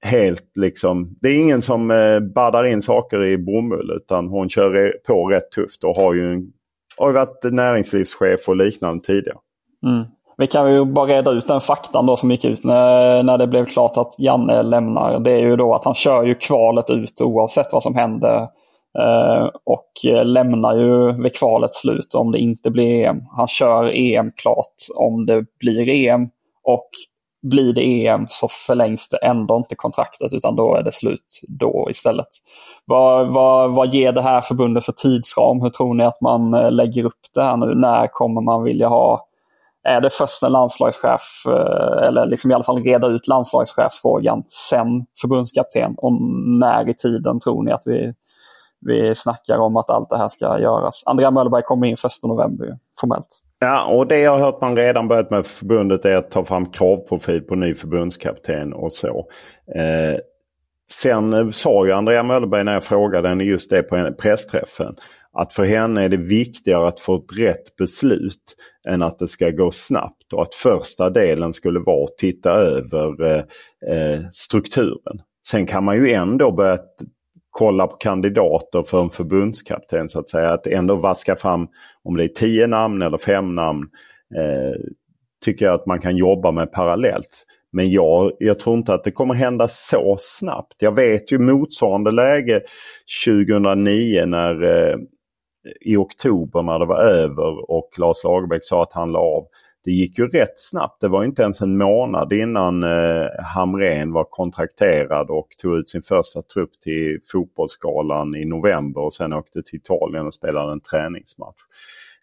helt 0.01 0.51
liksom... 0.55 1.17
Det 1.21 1.29
är 1.29 1.39
ingen 1.39 1.61
som 1.61 1.91
eh, 1.91 2.19
baddar 2.19 2.65
in 2.65 2.81
saker 2.81 3.23
i 3.23 3.37
bomull 3.37 3.91
utan 3.95 4.27
hon 4.27 4.49
kör 4.49 4.93
på 5.07 5.29
rätt 5.29 5.51
tufft 5.51 5.83
och 5.83 5.95
har 5.95 6.13
ju, 6.13 6.51
har 6.97 7.07
ju 7.07 7.13
varit 7.13 7.43
näringslivschef 7.43 8.47
och 8.47 8.55
liknande 8.55 9.03
tidigare. 9.03 9.37
Mm. 9.85 10.03
Vi 10.41 10.47
kan 10.47 10.73
ju 10.73 10.85
bara 10.85 11.07
reda 11.07 11.31
ut 11.31 11.47
den 11.47 11.61
faktan 11.61 12.05
då 12.05 12.17
som 12.17 12.31
gick 12.31 12.45
ut 12.45 12.63
när, 12.63 13.23
när 13.23 13.37
det 13.37 13.47
blev 13.47 13.65
klart 13.65 13.97
att 13.97 14.15
Janne 14.19 14.63
lämnar. 14.63 15.19
Det 15.19 15.31
är 15.31 15.39
ju 15.39 15.55
då 15.55 15.73
att 15.73 15.85
han 15.85 15.95
kör 15.95 16.23
ju 16.23 16.35
kvalet 16.35 16.89
ut 16.89 17.21
oavsett 17.21 17.67
vad 17.71 17.83
som 17.83 17.95
händer. 17.95 18.37
Eh, 18.99 19.49
och 19.65 19.91
lämnar 20.23 20.75
ju 20.75 21.23
vid 21.23 21.35
kvalets 21.35 21.81
slut 21.81 22.15
om 22.15 22.31
det 22.31 22.39
inte 22.39 22.71
blir 22.71 23.05
EM. 23.05 23.17
Han 23.37 23.47
kör 23.47 23.91
EM 23.95 24.31
klart 24.41 24.75
om 24.95 25.25
det 25.25 25.45
blir 25.59 25.89
EM. 25.89 26.29
Och 26.63 26.89
blir 27.49 27.73
det 27.73 28.07
EM 28.07 28.25
så 28.29 28.47
förlängs 28.67 29.09
det 29.09 29.17
ändå 29.17 29.57
inte 29.57 29.75
kontraktet 29.75 30.33
utan 30.33 30.55
då 30.55 30.75
är 30.75 30.83
det 30.83 30.91
slut 30.91 31.41
då 31.47 31.87
istället. 31.89 32.27
Vad, 32.85 33.33
vad, 33.33 33.73
vad 33.73 33.93
ger 33.93 34.11
det 34.11 34.21
här 34.21 34.41
förbundet 34.41 34.85
för 34.85 34.93
tidsram? 34.93 35.61
Hur 35.61 35.69
tror 35.69 35.93
ni 35.93 36.03
att 36.03 36.21
man 36.21 36.53
eh, 36.53 36.71
lägger 36.71 37.03
upp 37.03 37.21
det 37.35 37.43
här 37.43 37.57
nu? 37.57 37.75
När 37.75 38.07
kommer 38.07 38.41
man 38.41 38.63
vilja 38.63 38.87
ha 38.87 39.27
är 39.83 40.01
det 40.01 40.09
först 40.09 40.43
en 40.43 40.51
landslagschef, 40.51 41.45
eh, 41.47 42.07
eller 42.07 42.25
liksom 42.25 42.51
i 42.51 42.53
alla 42.53 42.63
fall 42.63 42.83
reda 42.83 43.07
ut 43.07 43.27
landslagschefsfrågan, 43.27 44.43
sen 44.47 45.05
förbundskapten? 45.21 45.95
Och 45.97 46.13
när 46.59 46.89
i 46.89 46.93
tiden 46.93 47.39
tror 47.39 47.63
ni 47.63 47.71
att 47.71 47.83
vi, 47.85 48.13
vi 48.85 49.15
snackar 49.15 49.57
om 49.57 49.77
att 49.77 49.89
allt 49.89 50.09
det 50.09 50.17
här 50.17 50.29
ska 50.29 50.59
göras? 50.59 51.03
Andrea 51.05 51.31
Möllberg 51.31 51.63
kommer 51.63 51.87
in 51.87 51.93
1 51.93 51.99
november 52.23 52.77
formellt. 52.99 53.41
Ja, 53.59 53.85
och 53.85 54.07
det 54.07 54.19
jag 54.19 54.31
har 54.31 54.39
hört 54.39 54.61
man 54.61 54.75
redan 54.75 55.07
börjat 55.07 55.31
med 55.31 55.47
förbundet 55.47 56.05
är 56.05 56.15
att 56.15 56.31
ta 56.31 56.45
fram 56.45 56.65
kravprofil 56.65 57.41
på 57.41 57.55
ny 57.55 57.73
förbundskapten 57.73 58.73
och 58.73 58.93
så. 58.93 59.27
Eh, 59.75 60.19
sen 60.91 61.51
sa 61.51 61.85
ju 61.85 61.91
Andrea 61.91 62.23
Möllberg 62.23 62.63
när 62.63 62.73
jag 62.73 62.83
frågade 62.83 63.29
henne 63.29 63.43
just 63.43 63.69
det 63.69 63.83
på 63.83 64.13
pressträffen 64.21 64.95
att 65.33 65.53
för 65.53 65.65
henne 65.65 66.03
är 66.03 66.09
det 66.09 66.17
viktigare 66.17 66.87
att 66.87 66.99
få 66.99 67.15
ett 67.15 67.39
rätt 67.39 67.75
beslut 67.75 68.55
än 68.87 69.01
att 69.01 69.19
det 69.19 69.27
ska 69.27 69.49
gå 69.49 69.71
snabbt. 69.71 70.33
Och 70.33 70.41
att 70.41 70.55
första 70.55 71.09
delen 71.09 71.53
skulle 71.53 71.79
vara 71.79 72.03
att 72.03 72.17
titta 72.17 72.51
över 72.51 73.23
eh, 73.25 73.43
eh 73.93 74.21
strukturen. 74.31 75.21
Sen 75.47 75.65
kan 75.65 75.83
man 75.83 75.95
ju 75.95 76.11
ändå 76.11 76.51
börja 76.51 76.77
kolla 77.49 77.87
på 77.87 77.95
kandidater 77.95 78.83
för 78.83 79.01
en 79.01 79.09
förbundskapten 79.09 80.09
så 80.09 80.19
att 80.19 80.29
säga. 80.29 80.49
Att 80.49 80.67
ändå 80.67 80.95
vaska 80.95 81.35
fram 81.35 81.67
om 82.03 82.17
det 82.17 82.23
är 82.23 82.27
tio 82.27 82.67
namn 82.67 83.01
eller 83.01 83.17
fem 83.17 83.55
namn. 83.55 83.87
Eh, 84.35 84.81
tycker 85.45 85.65
jag 85.65 85.75
att 85.75 85.85
man 85.85 85.99
kan 85.99 86.17
jobba 86.17 86.51
med 86.51 86.71
parallellt. 86.71 87.45
Men 87.71 87.91
jag, 87.91 88.31
jag 88.39 88.59
tror 88.59 88.77
inte 88.77 88.93
att 88.93 89.03
det 89.03 89.11
kommer 89.11 89.33
hända 89.33 89.67
så 89.67 90.15
snabbt. 90.19 90.75
Jag 90.79 90.95
vet 90.95 91.31
ju 91.31 91.39
motsvarande 91.39 92.11
läge 92.11 92.61
2009 93.25 94.25
när 94.25 94.63
eh, 94.63 94.97
i 95.81 95.97
oktober 95.97 96.61
när 96.61 96.79
det 96.79 96.85
var 96.85 97.03
över 97.03 97.71
och 97.71 97.89
Lars 97.97 98.23
Lagerbäck 98.23 98.65
sa 98.65 98.83
att 98.83 98.93
han 98.93 99.11
la 99.11 99.19
av. 99.19 99.47
Det 99.85 99.91
gick 99.91 100.19
ju 100.19 100.27
rätt 100.27 100.53
snabbt. 100.55 101.01
Det 101.01 101.07
var 101.07 101.23
inte 101.23 101.41
ens 101.41 101.61
en 101.61 101.77
månad 101.77 102.33
innan 102.33 102.83
eh, 102.83 103.27
Hamrén 103.43 104.13
var 104.13 104.23
kontrakterad 104.23 105.29
och 105.29 105.47
tog 105.61 105.77
ut 105.77 105.89
sin 105.89 106.01
första 106.01 106.41
trupp 106.41 106.71
till 106.83 107.19
fotbollsskalan 107.31 108.35
i 108.35 108.45
november 108.45 109.01
och 109.01 109.13
sen 109.13 109.33
åkte 109.33 109.63
till 109.63 109.79
Italien 109.79 110.27
och 110.27 110.33
spelade 110.33 110.71
en 110.71 110.81
träningsmatch. 110.81 111.61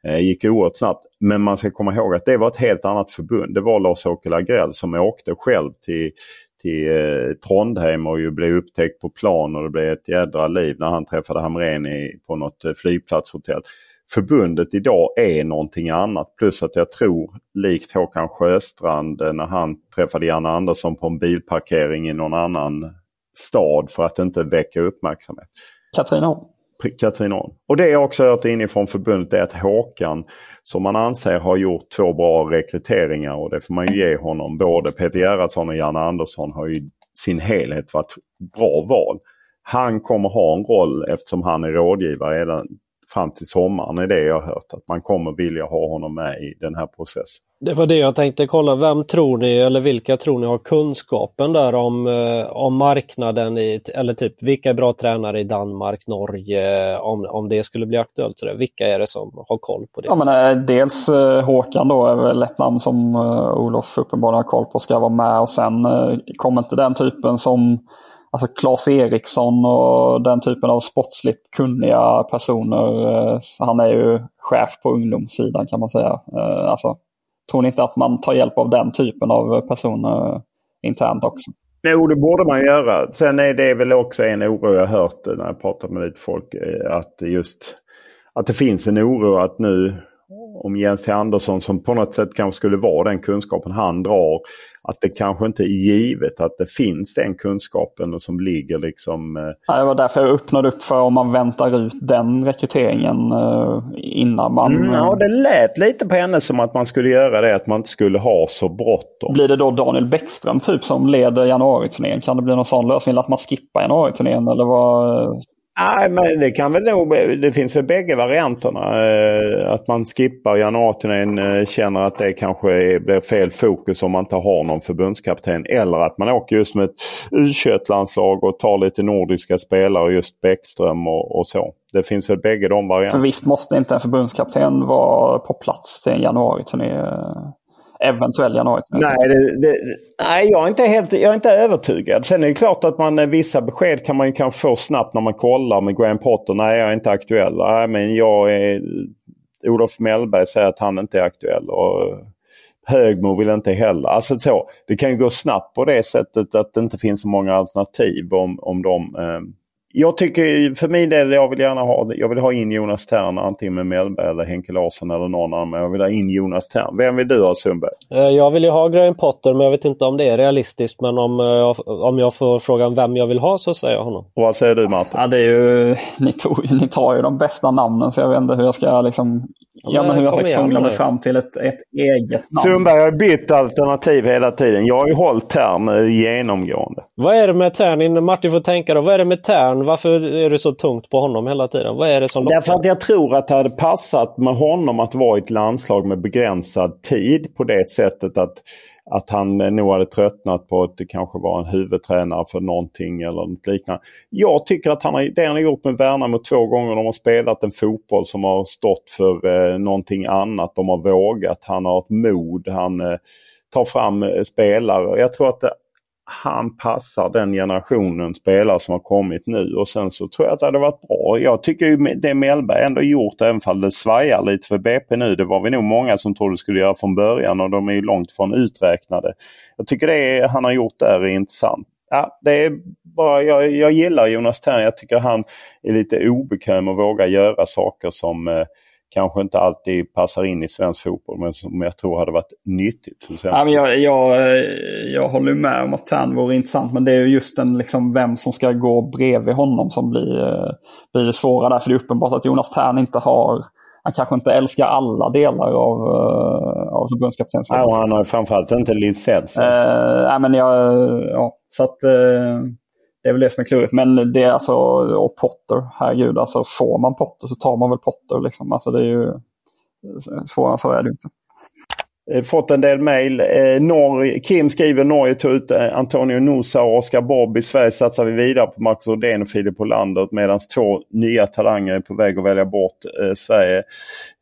Eh, 0.07 0.18
gick 0.18 0.44
oerhört 0.44 0.77
snabbt. 0.77 1.05
Men 1.20 1.42
man 1.42 1.59
ska 1.59 1.70
komma 1.70 1.94
ihåg 1.94 2.14
att 2.14 2.24
det 2.24 2.37
var 2.37 2.48
ett 2.48 2.57
helt 2.57 2.85
annat 2.85 3.12
förbund. 3.12 3.55
Det 3.55 3.61
var 3.61 3.81
Lars-Åke 3.81 4.29
Lagrell 4.29 4.74
som 4.74 4.94
åkte 4.94 5.35
själv 5.38 5.72
till, 5.72 6.11
till 6.59 6.88
eh, 6.88 7.35
Trondheim 7.49 8.07
och 8.07 8.21
ju 8.21 8.31
blev 8.31 8.57
upptäckt 8.57 9.01
på 9.01 9.11
plan 9.11 9.57
och 9.57 9.62
det 9.62 9.71
blev 9.71 9.92
ett 9.92 10.09
jädra 10.09 10.49
liv 10.49 10.77
när 10.79 10.87
han 10.87 11.05
träffade 11.05 11.40
Hamrén 11.40 11.87
i, 11.87 12.21
på 12.27 12.37
något 12.37 12.64
eh, 12.64 12.73
flygplatshotell. 12.77 13.62
Förbundet 14.11 14.75
idag 14.75 15.09
är 15.16 15.44
någonting 15.44 15.90
annat. 15.90 16.37
Plus 16.37 16.62
att 16.62 16.77
jag 16.77 16.92
tror, 16.92 17.35
likt 17.55 17.92
Håkan 17.92 18.29
Sjöstrand 18.29 19.21
eh, 19.21 19.33
när 19.33 19.47
han 19.47 19.77
träffade 19.97 20.27
Janne 20.27 20.49
Andersson 20.49 20.97
på 20.97 21.07
en 21.07 21.18
bilparkering 21.18 22.09
i 22.09 22.12
någon 22.12 22.35
annan 22.35 22.94
stad 23.35 23.90
för 23.90 24.05
att 24.05 24.18
inte 24.18 24.42
väcka 24.42 24.81
uppmärksamhet. 24.81 25.49
Katrineholm. 25.97 26.40
Katrineholm. 27.00 27.52
Och 27.68 27.76
det 27.76 27.88
jag 27.88 28.04
också 28.04 28.24
hört 28.24 28.44
inifrån 28.44 28.86
förbundet 28.86 29.32
är 29.32 29.42
att 29.42 29.52
Håkan, 29.52 30.24
som 30.62 30.82
man 30.82 30.96
anser 30.96 31.38
har 31.38 31.56
gjort 31.56 31.90
två 31.96 32.12
bra 32.12 32.50
rekryteringar 32.50 33.34
och 33.34 33.50
det 33.50 33.60
får 33.60 33.74
man 33.74 33.86
ju 33.86 33.98
ge 33.98 34.16
honom. 34.16 34.58
Både 34.58 34.92
Peter 34.92 35.18
Gerhardsson 35.18 35.68
och 35.68 35.76
Janne 35.76 35.98
Andersson 35.98 36.52
har 36.52 36.66
ju 36.66 36.90
sin 37.14 37.38
helhet 37.38 37.94
varit 37.94 38.14
bra 38.56 38.86
val. 38.88 39.18
Han 39.62 40.00
kommer 40.00 40.28
ha 40.28 40.56
en 40.56 40.64
roll 40.64 41.04
eftersom 41.10 41.42
han 41.42 41.64
är 41.64 41.72
rådgivare 41.72 42.40
redan 42.40 42.66
fram 43.14 43.31
till 43.31 43.47
sommaren 43.47 43.99
är 43.99 44.07
det 44.07 44.21
jag 44.21 44.40
har 44.40 44.47
hört. 44.47 44.73
Att 44.73 44.88
man 44.88 45.01
kommer 45.03 45.33
vilja 45.33 45.64
ha 45.64 45.88
honom 45.88 46.14
med 46.14 46.38
i 46.42 46.55
den 46.61 46.75
här 46.75 46.87
processen. 46.87 47.44
Det 47.61 47.75
var 47.75 47.87
det 47.87 47.97
jag 47.97 48.14
tänkte 48.14 48.47
kolla. 48.47 48.75
Vem 48.75 49.05
tror 49.05 49.38
ni 49.38 49.59
eller 49.59 49.81
vilka 49.81 50.16
tror 50.16 50.38
ni 50.38 50.47
har 50.47 50.59
kunskapen 50.59 51.53
där 51.53 51.75
om, 51.75 52.07
eh, 52.07 52.47
om 52.51 52.75
marknaden 52.75 53.59
i, 53.59 53.81
eller 53.94 54.14
typ 54.14 54.42
vilka 54.42 54.71
är 54.71 54.75
bra 54.75 54.92
tränare 54.92 55.40
i 55.40 55.44
Danmark, 55.44 56.07
Norge 56.07 56.99
om, 56.99 57.27
om 57.31 57.49
det 57.49 57.64
skulle 57.64 57.87
bli 57.87 57.97
aktuellt? 57.97 58.38
Så. 58.38 58.55
Vilka 58.55 58.87
är 58.87 58.99
det 58.99 59.07
som 59.07 59.44
har 59.49 59.59
koll 59.59 59.87
på 59.94 60.01
det? 60.01 60.07
Ja, 60.09 60.14
men, 60.14 60.57
eh, 60.57 60.64
dels 60.64 61.09
eh, 61.09 61.44
Håkan 61.44 61.88
då 61.88 62.07
är 62.07 62.16
väl 62.16 62.42
ett 62.42 62.59
namn 62.59 62.81
som 62.81 63.14
eh, 63.14 63.53
Olof 63.53 63.99
uppenbarligen 63.99 64.44
har 64.44 64.51
koll 64.51 64.64
på 64.64 64.79
ska 64.79 64.99
vara 64.99 65.09
med 65.09 65.40
och 65.40 65.49
sen 65.49 65.85
eh, 65.85 66.18
kommer 66.37 66.62
inte 66.62 66.77
den 66.77 66.94
typen 66.94 67.38
som 67.38 67.79
alltså 68.30 68.46
Claes 68.46 68.88
Eriksson 68.88 69.64
och 69.64 70.22
den 70.22 70.40
typen 70.40 70.70
av 70.70 70.80
sportsligt 70.80 71.50
kunniga 71.56 72.22
personer. 72.22 73.08
Eh, 73.08 73.38
han 73.58 73.80
är 73.80 73.88
ju 73.88 74.18
chef 74.38 74.70
på 74.82 74.94
ungdomssidan 74.94 75.66
kan 75.66 75.80
man 75.80 75.88
säga. 75.88 76.20
Eh, 76.36 76.70
alltså, 76.70 76.96
tror 77.50 77.62
ni 77.62 77.68
inte 77.68 77.82
att 77.82 77.96
man 77.96 78.20
tar 78.20 78.34
hjälp 78.34 78.58
av 78.58 78.70
den 78.70 78.92
typen 78.92 79.30
av 79.30 79.60
personer 79.60 80.34
eh, 80.34 80.40
internt 80.82 81.24
också? 81.24 81.50
Jo, 81.82 82.06
det 82.06 82.16
borde 82.16 82.44
man 82.44 82.60
göra. 82.60 83.10
Sen 83.10 83.38
är 83.38 83.54
det 83.54 83.74
väl 83.74 83.92
också 83.92 84.24
en 84.24 84.42
oro 84.42 84.74
jag 84.74 84.86
hört 84.86 85.26
när 85.26 85.46
jag 85.46 85.60
pratat 85.60 85.90
med 85.90 86.02
lite 86.02 86.20
folk. 86.20 86.54
Att 86.90 87.22
just 87.22 87.76
att 88.34 88.46
det 88.46 88.52
finns 88.52 88.86
en 88.86 88.98
oro 88.98 89.36
att 89.36 89.58
nu 89.58 89.94
om 90.54 90.76
Jens 90.76 91.02
T 91.02 91.12
Andersson 91.12 91.61
som 91.61 91.82
på 91.82 91.94
något 91.94 92.14
sätt 92.14 92.34
kanske 92.34 92.56
skulle 92.56 92.76
vara 92.76 93.11
den 93.11 93.18
kunskapen 93.18 93.72
han 93.72 94.02
drar. 94.02 94.40
Att 94.88 94.96
det 95.00 95.08
kanske 95.08 95.46
inte 95.46 95.62
är 95.62 95.66
givet 95.66 96.40
att 96.40 96.58
det 96.58 96.70
finns 96.70 97.14
den 97.14 97.34
kunskapen 97.34 98.20
som 98.20 98.40
ligger 98.40 98.78
liksom... 98.78 99.37
Eh... 99.37 99.76
Det 99.76 99.84
var 99.84 99.94
därför 99.94 100.20
jag 100.20 100.30
öppnade 100.30 100.68
upp 100.68 100.82
för 100.82 101.00
om 101.00 101.14
man 101.14 101.32
väntar 101.32 101.80
ut 101.80 101.92
den 102.00 102.44
rekryteringen 102.44 103.32
eh, 103.32 103.82
innan 103.96 104.54
man... 104.54 104.76
Mm, 104.76 104.92
ja, 104.92 105.16
det 105.20 105.28
lät 105.28 105.78
lite 105.78 106.06
på 106.06 106.14
henne 106.14 106.40
som 106.40 106.61
att 106.61 106.74
man 106.74 106.87
skulle 106.87 107.08
göra 107.08 107.40
det, 107.40 107.54
att 107.54 107.66
man 107.66 107.76
inte 107.76 107.88
skulle 107.88 108.18
ha 108.18 108.46
så 108.48 108.68
bråttom. 108.68 109.32
Blir 109.32 109.48
det 109.48 109.56
då 109.56 109.70
Daniel 109.70 110.06
Bäckström 110.06 110.61
typ 110.61 110.84
som 110.84 111.06
leder 111.06 111.46
januariturnén? 111.46 112.20
Kan 112.20 112.37
det 112.37 112.42
bli 112.42 112.56
någon 112.56 112.64
sån 112.64 112.88
lösning? 112.88 113.18
Att 113.18 113.28
man 113.28 113.38
skippar 113.38 113.80
januariturnén? 113.80 114.48
Eller 114.48 114.64
vad... 114.64 115.42
Nej, 115.80 116.10
men 116.10 116.40
det 116.40 116.50
kan 116.50 116.72
väl 116.72 116.82
nog, 116.82 117.10
det 117.42 117.52
finns 117.52 117.76
väl 117.76 117.84
bägge 117.84 118.16
varianterna. 118.16 118.80
Eh, 118.80 119.72
att 119.72 119.88
man 119.88 120.04
skippar 120.04 120.56
januariturnén, 120.56 121.38
eh, 121.38 121.64
känner 121.64 122.00
att 122.00 122.18
det 122.18 122.32
kanske 122.32 122.98
blir 123.00 123.20
fel 123.20 123.50
fokus 123.50 124.02
om 124.02 124.12
man 124.12 124.24
inte 124.24 124.36
har 124.36 124.64
någon 124.64 124.80
förbundskapten. 124.80 125.66
Eller 125.66 125.98
att 125.98 126.18
man 126.18 126.28
åker 126.28 126.56
just 126.56 126.74
med 126.74 126.84
ett 126.84 126.94
u 127.30 127.52
landslag 127.88 128.44
och 128.44 128.58
tar 128.58 128.78
lite 128.78 129.02
nordiska 129.02 129.58
spelare, 129.58 130.12
just 130.12 130.40
Bäckström 130.40 131.06
och, 131.06 131.38
och, 131.38 131.46
så. 131.46 131.72
Det 131.92 132.02
finns 132.02 132.30
väl 132.30 132.38
bägge 132.38 132.68
de 132.68 132.88
varianterna. 132.88 133.18
För 133.18 133.26
visst 133.26 133.46
måste 133.46 133.76
inte 133.76 133.94
en 133.94 134.00
förbundskapten 134.00 134.86
vara 134.86 135.38
på 135.38 135.54
plats 135.54 136.02
till 136.02 136.12
en 136.12 136.22
januariturné? 136.22 137.04
Eventuell 138.00 138.54
januari. 138.54 138.82
Nej, 138.90 139.28
det, 139.28 139.61
det, 139.61 139.76
nej 140.22 140.48
jag, 140.50 140.64
är 140.64 140.68
inte 140.68 140.82
helt, 140.82 141.12
jag 141.12 141.30
är 141.30 141.34
inte 141.34 141.50
övertygad. 141.50 142.24
Sen 142.24 142.42
är 142.44 142.48
det 142.48 142.54
klart 142.54 142.84
att 142.84 142.98
man, 142.98 143.18
eh, 143.18 143.26
vissa 143.26 143.61
besked 143.61 144.04
kan 144.04 144.16
man 144.16 144.26
ju 144.26 144.32
kanske 144.32 144.61
få 144.61 144.76
snabbt 144.76 145.14
när 145.14 145.20
man 145.20 145.34
kollar 145.34 145.80
med 145.80 145.96
Graham 145.96 146.18
Potter. 146.18 146.54
Nej, 146.54 146.78
jag 146.78 146.88
är 146.88 146.92
inte 146.92 147.11
aktuell. 147.11 147.56
Nej, 147.56 147.88
men 147.88 148.14
jag 148.14 148.52
är... 148.52 148.80
Olof 149.66 150.00
Mellberg 150.00 150.46
säger 150.46 150.68
att 150.68 150.78
han 150.78 150.98
inte 150.98 151.18
är 151.18 151.22
aktuell. 151.22 151.68
Och 151.68 152.18
Högmo 152.87 153.37
vill 153.38 153.48
inte 153.48 153.72
heller. 153.72 154.08
Alltså 154.08 154.38
så, 154.38 154.68
det 154.87 154.96
kan 154.96 155.11
ju 155.11 155.16
gå 155.16 155.30
snabbt 155.30 155.74
på 155.74 155.84
det 155.84 156.02
sättet 156.02 156.54
att 156.54 156.72
det 156.72 156.80
inte 156.80 156.98
finns 156.98 157.22
så 157.22 157.28
många 157.28 157.54
alternativ 157.54 158.34
om, 158.34 158.58
om 158.62 158.82
de 158.82 159.16
eh, 159.18 159.40
jag 159.92 160.16
tycker 160.16 160.74
för 160.74 160.88
min 160.88 161.11
del, 161.11 161.33
jag 161.33 161.48
vill 161.48 161.59
gärna 161.59 161.81
ha, 161.81 162.07
jag 162.14 162.29
vill 162.29 162.38
ha 162.38 162.53
in 162.53 162.72
Jonas 162.72 163.07
Tern 163.07 163.38
antingen 163.38 163.74
med 163.74 163.87
Mellberg 163.87 164.31
eller 164.31 164.44
Henke 164.44 164.72
Larsson 164.72 165.11
eller 165.11 165.29
någon 165.29 165.55
annan. 165.55 165.70
Men 165.70 165.81
jag 165.81 165.88
vill 165.90 166.01
ha 166.01 166.11
in 166.11 166.31
Jonas 166.31 166.68
Tern. 166.68 166.96
Vem 166.96 167.16
vill 167.16 167.29
du 167.29 167.42
ha 167.42 167.55
Sundberg? 167.55 167.92
Eh, 168.11 168.29
jag 168.29 168.51
vill 168.51 168.64
ju 168.64 168.70
ha 168.70 168.88
Graham 168.88 169.14
Potter 169.14 169.55
men 169.55 169.64
jag 169.64 169.70
vet 169.70 169.85
inte 169.85 170.05
om 170.05 170.16
det 170.16 170.29
är 170.29 170.38
realistiskt. 170.38 171.01
Men 171.01 171.18
om 171.18 171.38
jag, 171.38 171.77
eh, 171.87 172.05
om 172.05 172.18
jag 172.18 172.35
får 172.35 172.59
frågan 172.59 172.94
vem 172.94 173.16
jag 173.16 173.27
vill 173.27 173.38
ha 173.38 173.59
så 173.59 173.74
säger 173.74 173.94
jag 173.94 174.05
honom. 174.05 174.24
Och 174.35 174.42
vad 174.42 174.57
säger 174.57 174.74
du 174.74 174.88
Martin? 174.88 175.20
Ja, 175.20 175.27
det 175.27 175.37
är 175.37 175.42
ju, 175.42 175.96
ni, 176.18 176.33
tog, 176.33 176.72
ni 176.72 176.88
tar 176.88 177.16
ju 177.16 177.22
de 177.22 177.38
bästa 177.38 177.70
namnen 177.70 178.12
så 178.12 178.20
jag 178.20 178.29
vet 178.29 178.38
inte 178.38 178.55
hur 178.55 178.64
jag 178.64 178.74
ska 178.74 179.01
liksom 179.01 179.48
Ja, 179.82 180.02
men 180.02 180.16
hur 180.16 180.24
jag 180.24 180.34
ska 180.34 180.48
krångla 180.48 180.80
mig 180.80 180.90
fram 180.90 181.20
till 181.20 181.36
ett, 181.36 181.56
ett 181.56 181.78
eget 181.98 182.30
namn. 182.30 182.62
Sundberg 182.62 183.00
har 183.00 183.10
bytt 183.10 183.50
alternativ 183.50 184.24
hela 184.24 184.50
tiden. 184.50 184.86
Jag 184.86 184.98
har 184.98 185.06
ju 185.06 185.14
hållit 185.14 185.48
Tern 185.48 185.88
eh, 185.88 186.20
genomgående. 186.20 187.02
Vad 187.14 187.36
är 187.36 187.46
det 187.46 187.54
med 187.54 187.74
Tern? 187.74 188.24
Martin 188.24 188.50
får 188.50 188.60
tänka 188.60 188.94
då. 188.94 189.00
Vad 189.00 189.14
är 189.14 189.18
det 189.18 189.24
med 189.24 189.42
Tern? 189.42 189.84
Varför 189.84 190.34
är 190.34 190.50
det 190.50 190.58
så 190.58 190.72
tungt 190.72 191.10
på 191.10 191.20
honom 191.20 191.46
hela 191.46 191.68
tiden? 191.68 191.96
Vad 191.96 192.08
är 192.10 192.20
det 192.20 192.28
som 192.28 192.44
Därför 192.44 192.74
att 192.74 192.84
jag 192.84 193.00
tror 193.00 193.34
att 193.34 193.48
det 193.48 193.54
hade 193.54 193.70
passat 193.70 194.38
med 194.38 194.54
honom 194.54 195.00
att 195.00 195.14
vara 195.14 195.38
i 195.38 195.42
ett 195.42 195.50
landslag 195.50 196.06
med 196.06 196.20
begränsad 196.20 197.02
tid 197.02 197.54
på 197.56 197.64
det 197.64 197.88
sättet 197.88 198.38
att 198.38 198.54
att 199.11 199.31
han 199.31 199.59
nog 199.59 199.92
hade 199.92 200.07
tröttnat 200.07 200.68
på 200.68 200.83
att 200.83 200.97
det 200.97 201.07
kanske 201.07 201.38
var 201.38 201.59
en 201.59 201.66
huvudtränare 201.66 202.44
för 202.49 202.61
någonting 202.61 203.23
eller 203.23 203.47
något 203.47 203.66
liknande. 203.66 204.03
Jag 204.31 204.66
tycker 204.66 204.90
att 204.90 205.03
han 205.03 205.14
har, 205.14 205.23
det 205.23 205.47
han 205.47 205.57
har 205.57 205.62
gjort 205.62 205.85
med 205.85 205.99
Värnamo 205.99 206.38
två 206.38 206.66
gånger, 206.66 206.97
de 206.97 207.05
har 207.05 207.12
spelat 207.12 207.62
en 207.62 207.73
fotboll 207.73 208.27
som 208.27 208.44
har 208.44 208.64
stått 208.64 209.11
för 209.16 209.47
eh, 209.73 209.79
någonting 209.79 210.27
annat. 210.27 210.73
De 210.75 210.88
har 210.88 210.99
vågat, 210.99 211.64
han 211.64 211.85
har 211.85 211.99
ett 211.99 212.11
mod, 212.11 212.68
han 212.68 213.01
eh, 213.01 213.18
tar 213.73 213.85
fram 213.85 214.23
eh, 214.23 214.42
spelare. 214.42 215.21
Jag 215.21 215.33
tror 215.33 215.49
att 215.49 215.61
det, 215.61 215.73
han 216.30 216.76
passar 216.76 217.30
den 217.32 217.52
generationen 217.52 218.34
spelare 218.34 218.80
som 218.80 218.92
har 218.92 218.98
kommit 218.98 219.46
nu. 219.46 219.74
Och 219.74 219.88
sen 219.88 220.10
så 220.10 220.28
tror 220.28 220.46
jag 220.48 220.54
att 220.54 220.60
det 220.60 220.66
hade 220.66 220.78
varit 220.78 221.00
bra. 221.00 221.38
Jag 221.38 221.62
tycker 221.62 221.86
ju 221.86 221.96
det 221.96 222.34
Mellberg 222.34 222.84
ändå 222.84 223.02
gjort, 223.02 223.40
även 223.40 223.60
fall 223.60 223.80
det 223.80 223.90
svajar 223.90 224.42
lite 224.42 224.68
för 224.68 224.78
BP 224.78 225.16
nu. 225.16 225.34
Det 225.34 225.44
var 225.44 225.60
vi 225.60 225.70
nog 225.70 225.84
många 225.84 226.16
som 226.16 226.34
trodde 226.34 226.56
skulle 226.56 226.80
göra 226.80 226.94
från 226.94 227.14
början 227.14 227.60
och 227.60 227.70
de 227.70 227.88
är 227.88 227.92
ju 227.92 228.02
långt 228.02 228.32
från 228.32 228.54
uträknade. 228.54 229.32
Jag 229.76 229.86
tycker 229.86 230.06
det 230.06 230.48
han 230.50 230.64
har 230.64 230.72
gjort 230.72 230.98
där 230.98 231.20
är 231.20 231.28
intressant. 231.28 231.88
Ja, 232.10 232.38
det 232.40 232.64
är 232.64 232.72
bara, 233.16 233.42
jag, 233.42 233.70
jag 233.70 233.92
gillar 233.92 234.26
Jonas 234.26 234.60
Thern. 234.60 234.82
Jag 234.82 234.96
tycker 234.96 235.18
han 235.18 235.44
är 235.82 235.92
lite 235.92 236.28
obekväm 236.28 236.88
och 236.88 236.96
vågar 236.96 237.26
göra 237.26 237.66
saker 237.66 238.10
som 238.10 238.48
eh, 238.48 238.64
kanske 239.11 239.40
inte 239.40 239.59
alltid 239.59 240.14
passar 240.14 240.44
in 240.44 240.62
i 240.62 240.68
svensk 240.68 241.03
fotboll 241.03 241.38
men 241.40 241.55
som 241.55 241.83
jag 241.83 241.97
tror 241.97 242.18
hade 242.18 242.33
varit 242.33 242.53
nyttigt 242.64 243.25
för 243.25 243.35
svensk 243.35 243.59
ja, 243.59 243.64
men 243.64 243.73
jag, 243.73 243.99
jag, 243.99 244.57
jag 245.14 245.29
håller 245.29 245.55
med 245.55 245.83
om 245.83 245.94
att 245.94 246.07
Tern 246.07 246.35
vore 246.35 246.55
intressant 246.55 246.92
men 246.92 247.05
det 247.05 247.12
är 247.12 247.21
just 247.21 247.57
den, 247.57 247.79
liksom, 247.79 248.12
vem 248.12 248.37
som 248.37 248.53
ska 248.53 248.73
gå 248.73 249.03
bredvid 249.03 249.55
honom 249.55 249.90
som 249.90 250.11
blir, 250.11 250.38
eh, 250.40 250.71
blir 251.12 251.25
det 251.25 251.33
svåra 251.33 251.68
där. 251.68 251.79
För 251.79 251.90
det 251.90 251.97
är 251.97 252.01
uppenbart 252.01 252.33
att 252.33 252.44
Jonas 252.44 252.71
Tern 252.71 252.99
inte 252.99 253.18
har 253.18 253.64
han 254.03 254.12
kanske 254.12 254.35
inte 254.35 254.53
älskar 254.53 254.87
alla 254.87 255.31
delar 255.31 255.73
av, 255.73 255.99
uh, 256.01 256.92
av 256.92 257.09
förbundskaptenskapet. 257.09 257.85
Ja, 257.87 257.97
han 257.97 258.12
har 258.12 258.25
framförallt 258.25 258.71
inte 258.71 258.94
licens. 258.94 259.61
Uh, 259.61 259.66
nej, 260.29 260.40
men 260.40 260.55
jag, 260.55 260.94
ja, 261.23 261.57
så 261.68 261.85
att, 261.85 261.97
uh, 262.05 262.62
det 263.22 263.28
är 263.28 263.33
väl 263.33 263.40
det 263.40 263.50
som 263.50 263.62
är 263.62 263.64
klurigt. 263.64 263.92
Men 263.92 264.33
det 264.33 264.42
är 264.42 264.50
alltså, 264.50 264.74
och 265.16 265.37
Potter, 265.37 265.88
herregud, 265.94 266.38
alltså 266.38 266.64
får 266.78 266.98
man 266.98 267.14
Potter 267.14 267.48
så 267.48 267.54
tar 267.54 267.76
man 267.76 267.90
väl 267.90 267.98
Potter. 267.98 268.40
Liksom. 268.40 268.72
Alltså 268.72 268.90
det 268.90 268.98
är 268.98 269.04
ju, 269.04 269.33
svårare 270.46 270.78
så 270.78 270.90
är 270.90 271.02
det 271.02 271.11
inte. 271.11 271.28
Fått 272.44 272.70
en 272.70 272.81
del 272.81 273.00
mejl. 273.00 273.40
Eh, 273.40 274.40
Kim 274.42 274.70
skriver 274.70 275.04
Norge 275.04 275.35
tog 275.35 275.52
ut 275.52 275.70
eh, 275.70 275.98
Antonio 275.98 276.40
Nusa 276.40 276.83
och 276.83 276.96
Oscar 276.98 277.20
Bob. 277.20 277.57
I 277.57 277.62
Sverige 277.62 277.90
satsar 277.90 278.24
vi 278.24 278.33
vidare 278.33 278.66
på 278.66 278.83
Marcus 278.83 279.07
Odén 279.07 279.42
och 279.42 279.48
Filip 279.48 279.81
Olander 279.81 280.28
medan 280.31 280.59
två 280.74 281.00
nya 281.11 281.46
talanger 281.46 281.94
är 281.94 282.00
på 282.00 282.14
väg 282.14 282.38
att 282.38 282.44
välja 282.44 282.64
bort 282.64 282.98
eh, 283.22 283.35
Sverige. 283.35 283.83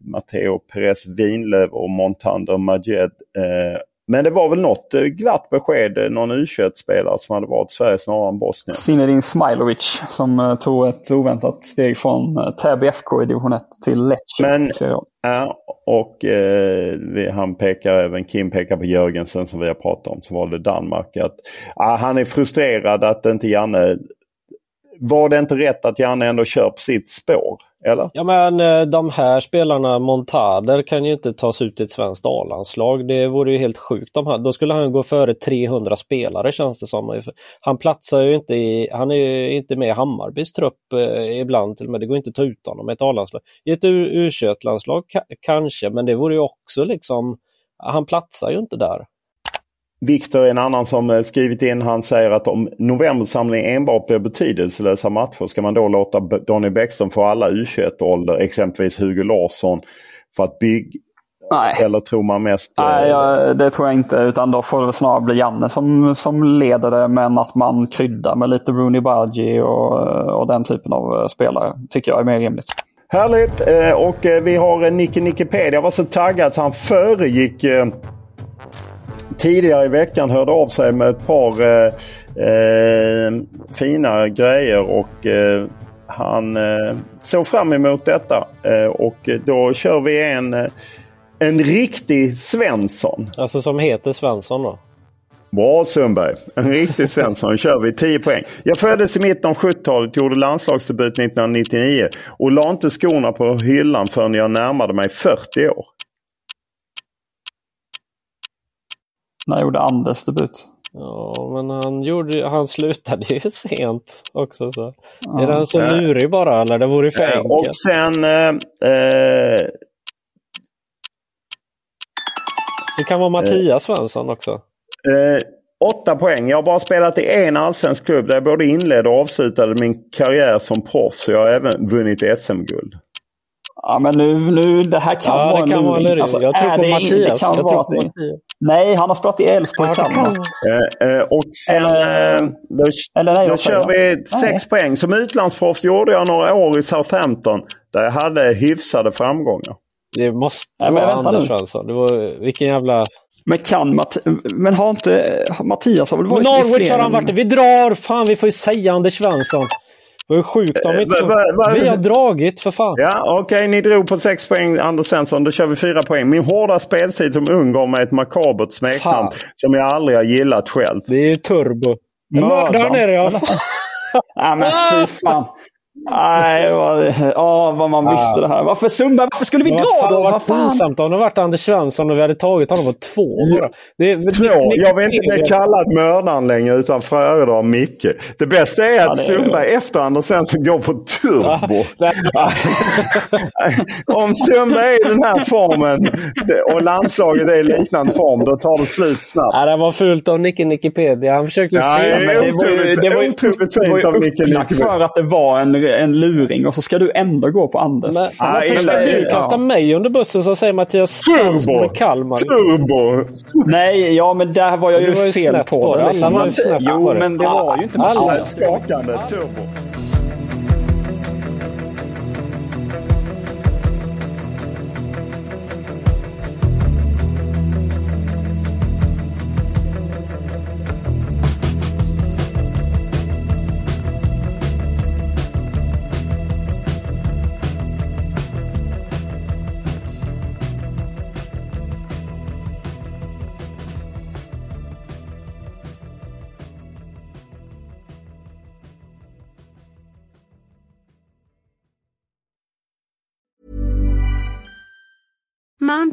Matteo 0.05 0.59
Perez 0.59 1.07
Winlöv 1.07 1.71
och 1.71 1.91
Montander 1.91 2.59
Majed. 2.59 3.11
Eh, 3.37 3.81
men 4.09 4.25
det 4.25 4.31
var 4.31 4.49
väl 4.49 4.61
något 4.61 4.95
eh, 4.95 5.03
glatt 5.03 5.51
besked, 5.51 5.99
eh, 5.99 6.11
någon 6.11 6.31
u 6.31 6.47
spelare 6.75 7.19
som 7.19 7.35
hade 7.35 7.47
varit 7.47 7.71
Sverige 7.71 7.99
snarare 7.99 8.29
än 8.29 8.39
Bosnien. 8.39 8.75
Zinedine 8.75 9.23
Smailovic 9.23 10.03
som 10.09 10.41
uh, 10.41 10.55
tog 10.55 10.89
ett 10.89 11.11
oväntat 11.11 11.65
steg 11.65 11.97
från 11.97 12.55
Täby 12.63 12.87
FK 12.87 13.23
i 13.23 13.27
division 13.27 13.53
1 13.53 13.63
till 13.85 14.09
Lecce. 14.09 14.43
Men, 14.43 14.71
ja, 15.23 15.59
och 15.87 16.25
eh, 16.25 16.97
vi, 17.15 17.31
han 17.31 17.55
pekar 17.55 17.93
även, 17.93 18.25
Kim 18.25 18.51
pekar 18.51 18.77
på 18.77 18.85
Jörgensen 18.85 19.47
som 19.47 19.61
vi 19.61 19.67
har 19.67 19.75
pratat 19.75 20.07
om, 20.07 20.23
som 20.23 20.37
valde 20.37 20.59
Danmark. 20.59 21.17
Att, 21.17 21.35
ah, 21.77 21.97
han 21.97 22.19
är 22.19 22.25
frustrerad 22.25 23.05
att 23.05 23.27
inte 23.27 23.49
Janne... 23.49 23.97
Var 25.01 25.29
det 25.29 25.39
inte 25.39 25.55
rätt 25.55 25.85
att 25.85 25.99
Janne 25.99 26.27
ändå 26.27 26.45
kör 26.45 26.71
på 26.71 26.81
sitt 26.81 27.11
spår? 27.11 27.59
Eller? 27.87 28.11
Ja 28.13 28.25
men 28.25 28.61
eh, 28.61 28.83
de 28.83 29.11
här 29.11 29.41
spelarna, 29.41 29.99
Montader, 29.99 30.83
kan 30.83 31.05
ju 31.05 31.13
inte 31.13 31.33
tas 31.33 31.63
ut 31.63 31.81
i 31.81 31.85
ett 31.85 31.91
svenskt 31.91 32.27
A-landslag. 32.27 33.09
Det 33.09 33.29
vore 33.29 33.53
ju 33.53 33.59
helt 33.59 33.79
sjukt. 33.79 34.15
De 34.15 34.43
då 34.43 34.53
skulle 34.53 34.75
han 34.75 34.93
gå 34.93 35.03
före 35.03 35.35
300 35.35 35.97
spelare 35.97 36.53
känns 36.53 36.81
det 36.81 36.87
som. 36.87 37.23
Han 37.61 37.79
platsar 37.79 38.21
ju 38.21 38.35
inte 38.35 38.55
i, 38.55 38.89
han 38.93 39.11
är 39.11 39.15
ju 39.15 39.51
inte 39.51 39.77
med 39.77 39.89
i 39.89 39.93
Hammarbys 39.93 40.53
trupp 40.53 40.93
eh, 40.93 41.41
ibland 41.41 41.77
till 41.77 41.87
och 41.87 41.93
med. 41.93 42.01
Det 42.01 42.07
går 42.07 42.17
inte 42.17 42.31
att 42.31 42.35
ta 42.35 42.45
ut 42.45 42.67
honom 42.67 42.91
i 42.91 42.93
ett 42.93 43.03
A-landslag. 43.03 43.43
I 43.65 43.71
ett 43.73 43.85
U21-landslag 43.85 45.05
kanske, 45.41 45.91
men 45.91 46.07
det 46.07 46.15
vore 46.15 46.35
ju 46.35 46.41
också 46.41 46.85
liksom, 46.85 47.39
han 47.79 48.07
platsar 48.07 48.51
ju 48.51 48.59
inte 48.59 48.77
där. 48.77 49.07
Viktor 50.01 50.45
är 50.45 50.51
en 50.51 50.59
annan 50.59 50.87
som 50.87 51.11
eh, 51.11 51.23
skrivit 51.23 51.63
in. 51.63 51.83
Han 51.83 52.03
säger 52.03 52.31
att 52.31 52.49
om 52.49 52.69
novembersamlingen 52.79 53.77
enbart 53.77 54.07
blir 54.07 54.19
betydelselösa 54.19 55.11
matcher 55.11 55.47
ska 55.47 55.63
man 55.63 55.75
då 55.75 55.89
låta 55.89 56.21
Donny 56.21 56.71
Bäckström 56.71 57.11
få 57.11 57.25
alla 57.25 57.51
U21-ålder, 57.51 58.35
exempelvis 58.35 59.01
Hugo 59.01 59.23
Larsson, 59.23 59.81
för 60.37 60.45
att 60.45 60.59
bygga 60.59 61.01
Nej. 61.51 61.75
Eller 61.85 62.01
tror 62.01 62.23
man 62.23 62.43
mest... 62.43 62.73
Nej, 62.79 63.05
eh, 63.05 63.09
jag, 63.09 63.57
det 63.57 63.71
tror 63.71 63.89
jag 63.89 63.95
inte. 63.95 64.17
Utan 64.17 64.51
då 64.51 64.63
får 64.63 64.87
det 64.87 64.93
snarare 64.93 65.21
bli 65.21 65.39
Janne 65.39 65.69
som, 65.69 66.15
som 66.15 66.43
leder 66.43 66.91
det. 66.91 67.09
Men 67.09 67.39
att 67.39 67.55
man 67.55 67.87
kryddar 67.87 68.37
med 68.37 68.51
lite 68.51 68.73
Rooney 68.73 69.01
Bargi 69.01 69.61
och, 69.61 69.93
och 70.41 70.47
den 70.47 70.65
typen 70.65 70.93
av 70.93 71.21
eh, 71.21 71.27
spelare 71.27 71.73
tycker 71.91 72.13
jag 72.13 72.21
är 72.21 72.25
mer 72.25 72.39
rimligt. 72.39 72.65
Härligt! 73.09 73.61
Och 73.97 74.17
vi 74.43 74.57
har 74.57 74.91
Nicke 74.91 75.21
Nickepedia. 75.21 75.81
var 75.81 75.91
så 75.91 76.05
taggad 76.05 76.55
så 76.55 76.63
han 76.63 76.73
föregick 76.73 77.65
tidigare 79.39 79.85
i 79.85 79.89
veckan 79.89 80.31
hörde 80.31 80.53
av 80.53 80.69
sig 80.69 80.93
med 80.93 81.09
ett 81.09 81.27
par 81.27 81.61
eh, 81.61 81.87
eh, 82.47 83.33
fina 83.73 84.29
grejer 84.29 84.81
och 84.81 85.27
eh, 85.27 85.67
han 86.07 86.57
eh, 86.57 86.97
såg 87.23 87.47
fram 87.47 87.73
emot 87.73 88.05
detta. 88.05 88.49
Eh, 88.63 88.87
och 88.87 89.29
då 89.45 89.73
kör 89.73 90.01
vi 90.01 90.23
en, 90.23 90.55
eh, 90.55 90.67
en 91.39 91.59
riktig 91.59 92.37
Svensson. 92.37 93.31
Alltså 93.37 93.63
som 93.63 93.79
heter 93.79 94.13
Svensson 94.13 94.63
då? 94.63 94.79
Bra 95.51 95.85
Sundberg! 95.85 96.35
En 96.55 96.71
riktig 96.71 97.11
Svensson. 97.11 97.57
kör 97.57 97.81
vi 97.81 97.93
10 97.93 98.19
poäng. 98.19 98.43
Jag 98.63 98.79
föddes 98.79 99.17
i 99.17 99.21
mitten 99.21 99.51
av 99.51 99.57
70-talet, 99.57 100.17
gjorde 100.17 100.37
landslagsdebut 100.37 101.13
1999 101.13 102.09
och 102.39 102.53
la 102.53 102.71
inte 102.71 102.91
skorna 102.91 103.33
på 103.33 103.59
hyllan 103.59 104.07
förrän 104.07 104.35
jag 104.35 104.51
närmade 104.51 104.95
mig 104.95 105.09
40 105.09 105.69
år. 105.69 105.96
När 109.47 109.63
gjorde 109.63 109.81
Anders 109.81 110.25
debut? 110.25 110.69
Ja, 110.93 111.51
men 111.55 111.71
han, 111.71 112.03
gjorde, 112.03 112.49
han 112.49 112.69
slutade 112.69 113.25
ju 113.35 113.41
sent 113.51 114.23
också. 114.33 114.73
Så. 114.73 114.95
Ja. 115.21 115.43
Är 115.43 115.47
den 115.47 115.67
så 115.67 115.81
lurig 115.81 116.31
bara 116.31 116.63
eller? 116.63 116.79
Det 116.79 116.87
vore 116.87 117.11
för 117.11 117.25
enkelt. 117.25 117.47
Och 117.47 117.77
sen... 117.77 118.25
Eh, 118.25 118.55
det 122.99 123.05
kan 123.05 123.21
vara 123.21 123.31
Mattias 123.31 123.83
Svensson 123.83 124.29
också. 124.29 124.51
Eh, 124.51 125.39
åtta 125.85 126.17
poäng. 126.17 126.49
Jag 126.49 126.57
har 126.57 126.63
bara 126.63 126.79
spelat 126.79 127.19
i 127.19 127.27
en 127.27 127.57
allsvensk 127.57 128.07
klubb 128.07 128.27
där 128.27 128.35
jag 128.35 128.45
både 128.45 128.67
inledde 128.67 129.09
och 129.09 129.21
avslutade 129.21 129.75
min 129.81 129.95
karriär 130.17 130.59
som 130.59 130.83
proffs. 130.83 131.29
Jag 131.29 131.39
har 131.39 131.49
även 131.49 131.87
vunnit 131.87 132.39
SM-guld. 132.39 132.95
Ja 133.89 133.99
men 133.99 134.15
nu, 134.19 134.51
nu 134.51 134.83
det 134.83 134.99
här 134.99 135.15
kan 135.15 135.39
ja, 135.39 135.47
vara 135.47 135.65
det 135.65 135.71
kan 135.71 135.87
en 135.87 136.03
luring. 136.03 136.23
Alltså, 136.23 136.41
jag 136.41 136.55
tror 136.55 136.71
på 136.71 136.83
det, 136.83 136.91
Mattias. 136.91 137.11
Det 137.11 137.47
jag 137.47 137.55
tror 137.55 137.63
på 137.63 137.75
Mattias. 137.75 138.13
Nej, 138.61 138.95
han 138.95 139.11
har 139.11 139.15
spelat 139.15 139.41
i 139.41 139.45
Elfsborg 139.45 139.89
ja, 139.97 140.07
eh, 140.07 141.09
eh, 141.09 141.23
Och 141.23 141.43
sen 141.67 141.77
eller, 141.77 142.37
eh, 142.37 142.49
då, 142.69 142.85
eller 143.19 143.35
nej, 143.35 143.49
då 143.49 143.57
kör 143.57 143.89
vi 143.89 144.25
sex 144.27 144.69
poäng. 144.69 144.97
Som 144.97 145.13
utlandsproffs 145.13 145.85
gjorde 145.85 146.13
jag 146.13 146.29
några 146.29 146.55
år 146.55 146.79
i 146.79 146.83
Southampton 146.83 147.61
där 147.93 148.03
jag 148.03 148.11
hade 148.11 148.43
hyfsade 148.43 149.13
framgångar. 149.13 149.77
Det 150.17 150.33
måste 150.33 150.67
Nej, 150.81 150.93
vara 150.93 151.13
Anders 151.13 151.47
Svensson. 151.47 151.87
Det 151.87 151.93
var, 151.93 152.41
vilken 152.41 152.69
jävla... 152.69 153.05
Men 153.47 153.59
kan 153.59 153.95
Matt 153.95 154.19
Men 154.55 154.75
har 154.75 154.91
inte 154.91 155.45
Mattias 155.65 156.11
har 156.11 156.19
väl 156.19 156.27
varit 156.27 156.45
men 156.45 156.53
Norwich 156.53 156.91
har 156.91 156.99
han 156.99 157.13
varit 157.13 157.31
Vi 157.31 157.45
drar! 157.45 157.95
Fan, 157.95 158.27
vi 158.27 158.37
får 158.37 158.47
ju 158.47 158.53
säga 158.53 158.93
Anders 158.93 159.19
Svensson. 159.19 159.67
Det 160.29 160.35
var 160.35 160.37
ju 160.37 160.43
sjukt 160.43 160.87
om 160.87 161.01
inte 161.01 161.17
så... 161.17 161.27
Vi 161.75 161.89
har 161.89 161.97
dragit 161.97 162.61
för 162.61 162.71
fan. 162.71 162.95
Ja, 162.99 163.41
okej. 163.41 163.57
Okay, 163.57 163.69
ni 163.69 163.81
drog 163.81 164.07
på 164.07 164.19
6 164.19 164.49
poäng, 164.49 164.79
Anders 164.79 165.07
Svensson. 165.07 165.45
Då 165.45 165.51
kör 165.51 165.67
vi 165.67 165.77
4 165.77 166.03
poäng. 166.03 166.29
Min 166.29 166.45
hårda 166.45 166.79
speltid 166.79 167.33
som 167.33 167.51
ung 167.51 167.73
gav 167.73 167.89
mig 167.89 168.03
ett 168.03 168.13
makabert 168.13 168.73
smeknamn 168.73 169.29
som 169.55 169.75
jag 169.75 169.87
aldrig 169.87 170.19
har 170.19 170.25
gillat 170.25 170.69
själv. 170.69 171.01
Det 171.07 171.17
är 171.17 171.29
ju 171.29 171.35
turbo. 171.35 171.97
Mördaren 172.35 172.95
är 172.95 173.09
det 173.09 173.17
alltså. 173.17 173.47
ja, 174.35 174.57
men 174.57 174.71
fy 174.71 175.13
fan. 175.13 175.47
Nej, 176.05 176.73
vad, 176.73 177.15
åh, 177.37 177.77
vad 177.77 177.91
man 177.91 178.17
visste 178.17 178.41
det 178.41 178.49
här. 178.49 178.65
Varför 178.65 178.89
Sundberg? 178.89 179.29
Varför 179.33 179.45
skulle 179.45 179.65
vi 179.65 179.71
dra 179.71 179.77
då? 179.77 180.09
Det 180.09 180.15
hade 180.15 180.31
varit 180.31 180.47
pinsamt 180.47 181.01
om 181.01 181.11
det 181.11 181.17
varit 181.17 181.39
Anders 181.39 181.61
Svensson 181.61 182.11
och 182.11 182.17
vi 182.17 182.21
hade 182.21 182.35
tagit 182.35 182.71
honom 182.71 182.85
på 182.85 182.93
två. 182.93 183.37
Det, 183.99 184.17
två? 184.17 184.73
jag 184.77 184.95
vill 184.95 185.05
inte 185.05 185.37
bli 185.37 185.45
kallad 185.47 185.95
mördaren 185.95 186.47
längre 186.47 186.75
utan 186.75 187.03
föredrar 187.03 187.63
Micke. 187.63 188.07
Det 188.39 188.47
bästa 188.47 188.87
är 188.87 189.01
att 189.01 189.19
ja, 189.19 189.25
Sundberg 189.25 189.75
efter 189.75 190.01
Anders 190.01 190.25
Svensson 190.25 190.65
går 190.65 190.79
på 190.79 190.93
turbo. 190.93 191.85
om 194.25 194.35
Sundberg 194.35 194.95
är 194.95 195.07
i 195.07 195.09
den 195.09 195.23
här 195.23 195.45
formen 195.45 196.09
och 196.75 196.83
landslaget 196.83 197.49
är 197.49 197.61
i 197.61 197.63
liknande 197.63 198.13
form, 198.13 198.45
då 198.45 198.57
tar 198.57 198.81
det 198.81 198.87
slut 198.87 199.25
snabbt. 199.25 199.51
Ja, 199.53 199.67
det 199.67 199.77
var 199.77 199.93
fult 199.93 200.29
av 200.29 200.41
Nicke 200.41 200.65
Nickepedia. 200.65 201.35
Han 201.35 201.47
försökte 201.47 201.77
ja, 201.77 201.97
säga... 201.97 202.19
Det, 202.19 202.85
det, 202.85 203.01
det 203.01 203.15
var 203.15 203.23
ju 203.23 203.29
otroligt 203.29 203.75
fint 203.75 204.05
av 204.05 204.13
Nicke 204.13 204.45
Nickepedia. 204.45 204.87
för 204.87 205.01
att 205.01 205.15
det 205.15 205.23
var 205.23 205.61
en 205.61 205.73
en 205.93 206.21
luring 206.21 206.67
och 206.67 206.75
så 206.75 206.83
ska 206.83 206.99
du 206.99 207.11
ändå 207.15 207.51
gå 207.51 207.69
på 207.69 207.79
Anders. 207.79 208.15
Men, 208.15 208.29
varför 208.41 208.75
ska 208.75 208.99
du 208.99 209.29
kasta 209.31 209.57
mig 209.57 209.95
under 209.95 210.11
bussen 210.11 210.43
så 210.43 210.57
säger 210.57 210.73
Mattias 210.73 211.25
Turbo! 211.25 211.81
med 211.81 211.97
Kalmar? 211.97 212.37
Turbo! 212.37 213.29
Nej, 213.67 214.15
ja 214.15 214.35
men 214.35 214.53
där 214.53 214.77
var 214.77 214.91
jag 214.91 215.03
ju, 215.03 215.13
var 215.13 215.25
ju 215.25 215.33
fel 215.33 215.55
på. 215.55 215.81
på 215.81 215.97
det. 215.97 216.05
Alla 216.05 216.31
var 216.31 216.45
ju 216.45 216.51
snett 216.51 216.77
Jo, 216.81 217.15
men 217.15 217.39
det 217.39 217.45
var 217.45 217.77
ju 217.77 217.83
inte 217.83 217.99
Mattias. 217.99 218.51
Skakande 218.51 219.19
turbo. 219.29 219.63